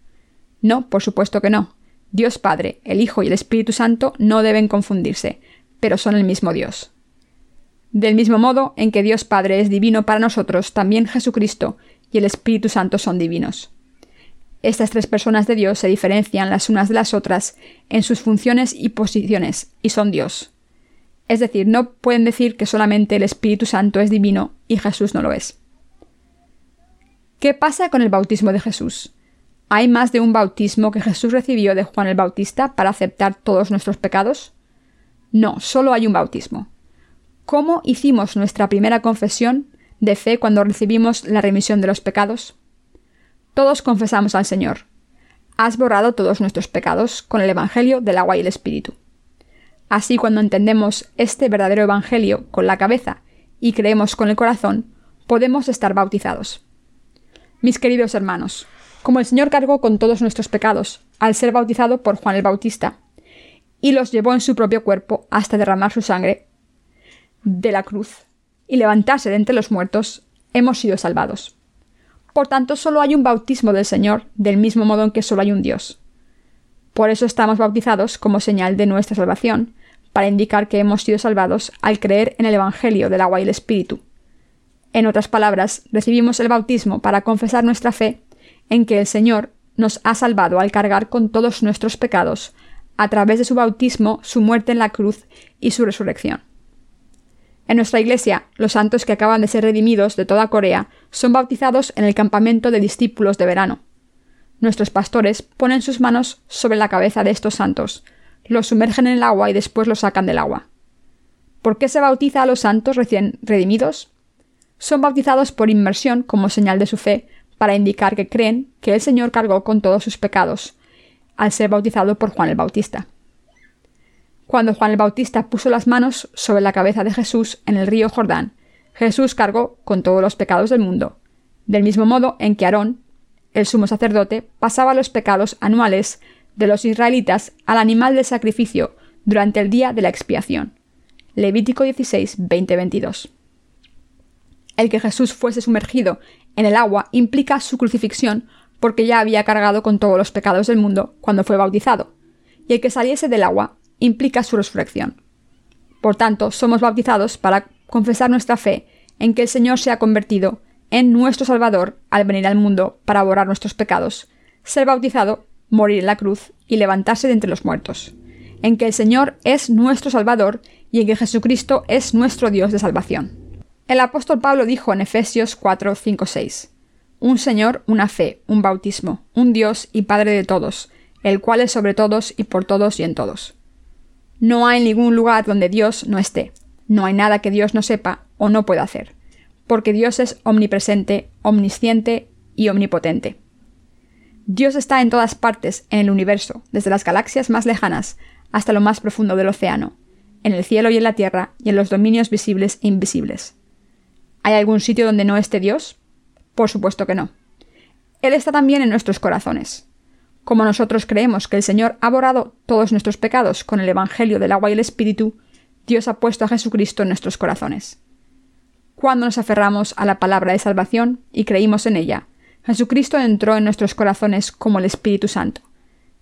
No, 0.61 0.89
por 0.89 1.03
supuesto 1.03 1.41
que 1.41 1.51
no. 1.51 1.75
Dios 2.13 2.39
Padre, 2.39 2.81
el 2.85 3.01
Hijo 3.01 3.23
y 3.23 3.29
el 3.29 3.33
Espíritu 3.33 3.73
Santo 3.73 4.13
no 4.19 4.43
deben 4.43 4.69
confundirse, 4.69 5.41
pero 5.81 5.97
son 5.99 6.15
el 6.15 6.25
mismo 6.25 6.53
Dios. 6.53 6.92
Del 7.93 8.15
mismo 8.15 8.39
modo 8.39 8.73
en 8.77 8.91
que 8.91 9.03
Dios 9.03 9.25
Padre 9.25 9.61
es 9.61 9.69
divino 9.69 10.05
para 10.05 10.19
nosotros, 10.19 10.73
también 10.73 11.07
Jesucristo 11.07 11.77
y 12.11 12.19
el 12.19 12.25
Espíritu 12.25 12.69
Santo 12.69 12.99
son 12.99 13.19
divinos. 13.19 13.71
Estas 14.63 14.91
tres 14.91 15.07
personas 15.07 15.47
de 15.47 15.57
Dios 15.57 15.79
se 15.79 15.89
diferencian 15.89 16.49
las 16.49 16.71
unas 16.71 16.89
de 16.89 16.95
las 16.95 17.15
otras 17.15 17.57
en 17.91 18.03
sus 18.03 18.21
funciones 18.21 18.73
y 18.75 18.91
posiciones, 18.91 19.73
y 19.83 19.91
son 19.91 20.11
Dios. 20.11 20.53
Es 21.29 21.41
decir, 21.41 21.67
no 21.67 21.91
pueden 21.91 22.25
decir 22.25 22.57
que 22.57 22.67
solamente 22.67 23.17
el 23.17 23.23
Espíritu 23.23 23.67
Santo 23.67 24.01
es 24.01 24.11
divino 24.11 24.53
y 24.69 24.79
Jesús 24.79 25.15
no 25.15 25.23
lo 25.23 25.33
es. 25.33 25.59
¿Qué 27.41 27.55
pasa 27.55 27.89
con 27.91 28.03
el 28.03 28.09
bautismo 28.09 28.53
de 28.53 28.61
Jesús? 28.61 29.13
¿Hay 29.69 29.89
más 29.89 30.13
de 30.13 30.21
un 30.21 30.33
bautismo 30.33 30.91
que 30.93 31.01
Jesús 31.01 31.33
recibió 31.33 31.75
de 31.75 31.85
Juan 31.85 32.07
el 32.07 32.15
Bautista 32.15 32.75
para 32.75 32.91
aceptar 32.91 33.35
todos 33.35 33.71
nuestros 33.71 33.97
pecados? 33.97 34.53
No, 35.33 35.59
solo 35.59 35.93
hay 35.93 36.07
un 36.07 36.13
bautismo. 36.13 36.69
¿Cómo 37.45 37.83
hicimos 37.85 38.37
nuestra 38.37 38.69
primera 38.69 39.03
confesión 39.03 39.67
de 40.01 40.17
fe 40.17 40.39
cuando 40.39 40.65
recibimos 40.65 41.25
la 41.25 41.41
remisión 41.41 41.81
de 41.81 41.89
los 41.89 42.01
pecados? 42.01 42.55
Todos 43.53 43.83
confesamos 43.83 44.35
al 44.35 44.45
Señor. 44.45 44.87
Has 45.57 45.77
borrado 45.77 46.15
todos 46.15 46.41
nuestros 46.41 46.69
pecados 46.69 47.23
con 47.23 47.41
el 47.41 47.51
Evangelio 47.51 48.01
del 48.01 48.19
agua 48.19 48.37
y 48.37 48.41
el 48.41 48.47
Espíritu. 48.47 48.95
Así 49.89 50.17
cuando 50.17 50.41
entendemos 50.41 51.11
este 51.19 51.49
verdadero 51.49 51.83
Evangelio 51.83 52.47
con 52.51 52.67
la 52.67 52.79
cabeza 52.79 53.23
y 53.61 53.73
creemos 53.73 54.17
con 54.17 54.31
el 54.31 54.37
corazón, 54.37 54.87
podemos 55.27 55.69
estar 55.69 55.93
bautizados. 55.95 56.65
Mis 57.61 57.79
queridos 57.79 58.15
hermanos, 58.15 58.67
como 59.03 59.19
el 59.19 59.27
Señor 59.27 59.51
cargó 59.51 59.81
con 59.81 59.99
todos 59.99 60.23
nuestros 60.23 60.49
pecados 60.49 61.05
al 61.19 61.35
ser 61.35 61.53
bautizado 61.53 62.03
por 62.03 62.17
Juan 62.17 62.37
el 62.37 62.43
Bautista, 62.43 62.99
y 63.81 63.93
los 63.93 64.13
llevó 64.13 64.33
en 64.33 64.41
su 64.41 64.55
propio 64.55 64.85
cuerpo 64.85 65.27
hasta 65.31 65.59
derramar 65.59 65.93
su 65.93 66.03
sangre 66.03 66.49
de 67.45 67.73
la 67.73 67.83
cruz 67.83 68.27
y 68.67 68.77
levantarse 68.77 69.31
de 69.31 69.37
entre 69.37 69.55
los 69.55 69.71
muertos, 69.71 70.23
hemos 70.53 70.79
sido 70.79 70.97
salvados. 70.97 71.57
Por 72.33 72.49
tanto, 72.49 72.77
solo 72.77 73.01
hay 73.01 73.15
un 73.15 73.23
bautismo 73.23 73.73
del 73.73 73.85
Señor, 73.85 74.25
del 74.35 74.57
mismo 74.57 74.85
modo 74.85 75.05
en 75.05 75.11
que 75.11 75.23
solo 75.23 75.43
hay 75.43 75.53
un 75.53 75.63
Dios. 75.63 76.01
Por 76.95 77.11
eso 77.11 77.27
estamos 77.27 77.59
bautizados 77.59 78.19
como 78.19 78.41
señal 78.41 78.77
de 78.77 78.87
nuestra 78.87 79.17
salvación, 79.17 79.75
para 80.13 80.29
indicar 80.29 80.69
que 80.69 80.79
hemos 80.79 81.03
sido 81.03 81.19
salvados 81.19 81.73
al 81.81 81.99
creer 81.99 82.37
en 82.39 82.47
el 82.47 82.55
Evangelio 82.55 83.09
del 83.09 83.23
agua 83.23 83.41
y 83.41 83.45
el 83.45 83.49
Espíritu, 83.49 84.01
en 84.93 85.07
otras 85.07 85.29
palabras, 85.29 85.83
recibimos 85.91 86.39
el 86.41 86.49
bautismo 86.49 87.01
para 87.01 87.23
confesar 87.23 87.65
nuestra 87.65 87.93
fe 87.93 88.21
en 88.69 88.85
que 88.85 89.01
el 89.01 89.07
Señor 89.07 89.51
nos 89.77 90.01
ha 90.05 90.15
salvado 90.15 90.61
al 90.61 90.71
cargar 90.71 91.09
con 91.09 91.31
todos 91.31 91.63
nuestros 91.63 91.97
pecados, 91.97 92.55
a 92.99 93.09
través 93.09 93.39
de 93.39 93.47
su 93.47 93.55
bautismo, 93.55 94.21
su 94.23 94.43
muerte 94.43 94.73
en 94.73 94.79
la 94.79 94.91
cruz 94.91 95.27
y 95.61 95.71
su 95.71 95.87
resurrección. 95.87 96.43
En 97.73 97.77
nuestra 97.77 98.01
iglesia, 98.01 98.45
los 98.57 98.73
santos 98.73 99.07
que 99.07 99.13
acaban 99.13 99.41
de 99.41 99.49
ser 99.49 99.65
redimidos 99.65 100.15
de 100.15 100.27
toda 100.27 100.49
Corea 100.49 100.91
son 101.11 101.33
bautizados 101.33 101.95
en 101.97 102.05
el 102.05 102.15
campamento 102.15 102.71
de 102.71 102.81
discípulos 102.81 103.39
de 103.39 103.47
verano. 103.47 103.79
Nuestros 104.61 104.91
pastores 104.91 105.41
ponen 105.41 105.81
sus 105.81 105.99
manos 105.99 106.43
sobre 106.49 106.77
la 106.77 106.91
cabeza 106.91 107.25
de 107.25 107.31
estos 107.31 107.55
santos, 107.55 108.05
los 108.45 108.67
sumergen 108.67 109.07
en 109.07 109.15
el 109.15 109.23
agua 109.23 109.49
y 109.49 109.55
después 109.55 109.89
los 109.89 110.01
sacan 110.01 110.27
del 110.27 110.37
agua. 110.37 110.67
¿Por 111.63 111.79
qué 111.79 111.89
se 111.89 111.99
bautiza 111.99 112.43
a 112.43 112.47
los 112.47 112.61
santos 112.61 112.95
recién 112.97 113.39
redimidos? 113.41 114.11
son 114.77 115.01
bautizados 115.01 115.51
por 115.51 115.71
inmersión 115.71 116.25
como 116.25 116.51
señal 116.51 116.79
de 116.79 116.85
su 116.85 116.99
fe, 116.99 117.27
para 117.57 117.75
indicar 117.75 118.17
que 118.17 118.29
creen 118.29 118.71
que 118.83 118.93
el 118.93 119.01
Señor 119.01 119.31
cargó 119.31 119.65
con 119.65 119.81
todos 119.81 120.05
sus 120.05 120.19
pecados, 120.19 120.75
al 121.39 121.53
ser 121.53 121.71
bautizado 121.71 122.17
por 122.17 122.33
Juan 122.33 122.51
el 122.51 122.57
Bautista. 122.57 123.07
Cuando 124.53 124.75
Juan 124.75 124.91
el 124.91 124.99
Bautista 124.99 125.49
puso 125.49 125.71
las 125.71 125.87
manos 125.87 126.29
sobre 126.35 126.61
la 126.61 126.75
cabeza 126.75 127.05
de 127.05 127.15
Jesús 127.15 127.63
en 127.65 127.79
el 127.79 127.87
río 127.87 128.11
Jordán, 128.11 128.53
Jesús 128.93 129.35
cargó 129.35 129.79
con 129.85 130.03
todos 130.03 130.21
los 130.21 130.37
pecados 130.37 130.69
del 130.69 130.81
mundo, 130.81 131.17
del 131.65 131.83
mismo 131.83 132.05
modo 132.05 132.37
en 132.39 132.55
que 132.55 132.67
Aarón, 132.67 133.01
el 133.55 133.65
sumo 133.65 133.87
sacerdote, 133.87 134.47
pasaba 134.59 134.93
los 134.93 135.09
pecados 135.09 135.57
anuales 135.61 136.21
de 136.55 136.67
los 136.67 136.85
israelitas 136.85 137.53
al 137.65 137.79
animal 137.79 138.15
de 138.15 138.25
sacrificio 138.25 138.95
durante 139.25 139.59
el 139.59 139.71
día 139.71 139.95
de 139.95 140.03
la 140.03 140.11
expiación. 140.11 140.75
Levítico 141.35 141.85
16, 141.85 142.39
20-22. 142.41 143.31
El 144.77 144.91
que 144.91 145.01
Jesús 145.01 145.33
fuese 145.33 145.63
sumergido 145.63 146.21
en 146.57 146.67
el 146.67 146.77
agua 146.77 147.09
implica 147.11 147.59
su 147.61 147.79
crucifixión 147.79 148.49
porque 148.81 149.07
ya 149.07 149.19
había 149.19 149.45
cargado 149.45 149.83
con 149.83 149.99
todos 149.99 150.19
los 150.19 150.31
pecados 150.31 150.67
del 150.67 150.77
mundo 150.77 151.15
cuando 151.23 151.43
fue 151.43 151.57
bautizado, 151.57 152.13
y 152.69 152.75
el 152.75 152.83
que 152.83 152.91
saliese 152.91 153.31
del 153.31 153.45
agua 153.45 153.79
implica 154.03 154.43
su 154.43 154.57
resurrección. 154.57 155.23
Por 156.01 156.17
tanto, 156.17 156.51
somos 156.51 156.81
bautizados 156.81 157.39
para 157.39 157.69
confesar 157.87 158.31
nuestra 158.31 158.57
fe 158.57 158.87
en 159.21 159.35
que 159.35 159.43
el 159.43 159.49
Señor 159.49 159.79
se 159.79 159.93
ha 159.93 160.01
convertido 160.01 160.61
en 160.91 161.13
nuestro 161.13 161.47
Salvador 161.47 162.01
al 162.11 162.25
venir 162.25 162.47
al 162.49 162.57
mundo 162.57 162.99
para 163.05 163.23
borrar 163.23 163.47
nuestros 163.47 163.75
pecados, 163.75 164.29
ser 164.65 164.87
bautizado, 164.87 165.47
morir 165.71 166.01
en 166.01 166.07
la 166.07 166.17
cruz 166.17 166.53
y 166.67 166.77
levantarse 166.79 167.29
de 167.29 167.35
entre 167.35 167.49
los 167.49 167.65
muertos, 167.65 168.13
en 168.63 168.77
que 168.77 168.87
el 168.87 168.93
Señor 168.93 169.37
es 169.45 169.71
nuestro 169.71 170.11
Salvador 170.11 170.61
y 170.91 171.01
en 171.01 171.07
que 171.07 171.17
Jesucristo 171.17 171.85
es 171.87 172.13
nuestro 172.13 172.51
Dios 172.51 172.73
de 172.73 172.81
salvación. 172.81 173.31
El 173.87 174.01
apóstol 174.01 174.41
Pablo 174.41 174.67
dijo 174.67 174.93
en 174.93 175.01
Efesios 175.01 175.55
4, 175.55 175.95
5, 175.95 176.27
6, 176.27 176.71
Un 177.21 177.39
Señor, 177.39 177.85
una 177.87 178.09
fe, 178.09 178.43
un 178.49 178.63
bautismo, 178.63 179.23
un 179.33 179.53
Dios 179.53 179.89
y 179.93 180.03
Padre 180.03 180.33
de 180.33 180.45
todos, 180.45 180.91
el 181.23 181.41
cual 181.41 181.61
es 181.61 181.71
sobre 181.71 181.95
todos 181.95 182.35
y 182.37 182.45
por 182.45 182.65
todos 182.65 182.99
y 182.99 183.05
en 183.05 183.15
todos. 183.15 183.55
No 184.43 184.67
hay 184.67 184.83
ningún 184.83 185.15
lugar 185.15 185.45
donde 185.45 185.69
Dios 185.69 186.09
no 186.09 186.19
esté, 186.19 186.51
no 186.89 187.05
hay 187.05 187.15
nada 187.15 187.39
que 187.39 187.53
Dios 187.53 187.75
no 187.75 187.83
sepa 187.83 188.25
o 188.39 188.49
no 188.49 188.67
pueda 188.67 188.83
hacer, 188.83 189.15
porque 189.69 189.93
Dios 189.93 190.19
es 190.19 190.41
omnipresente, 190.43 191.31
omnisciente 191.43 192.29
y 192.57 192.69
omnipotente. 192.69 193.37
Dios 194.47 194.75
está 194.75 195.01
en 195.01 195.11
todas 195.11 195.37
partes 195.37 195.87
en 195.91 196.01
el 196.01 196.11
universo, 196.11 196.65
desde 196.73 196.91
las 196.91 197.05
galaxias 197.05 197.51
más 197.51 197.67
lejanas 197.67 198.19
hasta 198.51 198.73
lo 198.73 198.81
más 198.81 198.99
profundo 198.99 199.37
del 199.37 199.47
océano, 199.47 199.93
en 200.43 200.55
el 200.55 200.65
cielo 200.65 200.91
y 200.91 200.97
en 200.97 201.05
la 201.05 201.13
tierra 201.13 201.53
y 201.63 201.69
en 201.69 201.77
los 201.77 201.89
dominios 201.89 202.29
visibles 202.29 202.81
e 202.83 202.89
invisibles. 202.89 203.55
¿Hay 204.43 204.55
algún 204.55 204.81
sitio 204.81 205.07
donde 205.07 205.25
no 205.25 205.37
esté 205.37 205.61
Dios? 205.61 206.01
Por 206.57 206.69
supuesto 206.69 207.07
que 207.07 207.15
no. 207.15 207.31
Él 208.23 208.33
está 208.35 208.51
también 208.51 208.83
en 208.83 208.91
nuestros 208.91 209.21
corazones. 209.21 209.87
Como 210.45 210.65
nosotros 210.65 211.07
creemos 211.07 211.47
que 211.47 211.57
el 211.57 211.63
Señor 211.63 211.97
ha 212.01 212.11
borrado 212.11 212.55
todos 212.67 212.91
nuestros 212.91 213.17
pecados 213.17 213.65
con 213.65 213.81
el 213.81 213.89
Evangelio 213.89 214.39
del 214.39 214.53
agua 214.53 214.71
y 214.71 214.73
el 214.73 214.81
Espíritu, 214.81 215.37
Dios 215.87 216.09
ha 216.09 216.21
puesto 216.21 216.45
a 216.45 216.49
Jesucristo 216.49 217.03
en 217.03 217.09
nuestros 217.09 217.39
corazones. 217.39 218.01
Cuando 218.95 219.27
nos 219.27 219.39
aferramos 219.39 219.95
a 219.97 220.05
la 220.05 220.19
palabra 220.19 220.53
de 220.53 220.59
salvación 220.59 221.21
y 221.33 221.45
creímos 221.45 221.87
en 221.87 221.97
ella, 221.97 222.27
Jesucristo 222.65 223.19
entró 223.19 223.57
en 223.57 223.65
nuestros 223.65 223.95
corazones 223.95 224.53
como 224.53 224.79
el 224.79 224.85
Espíritu 224.85 225.29
Santo, 225.29 225.63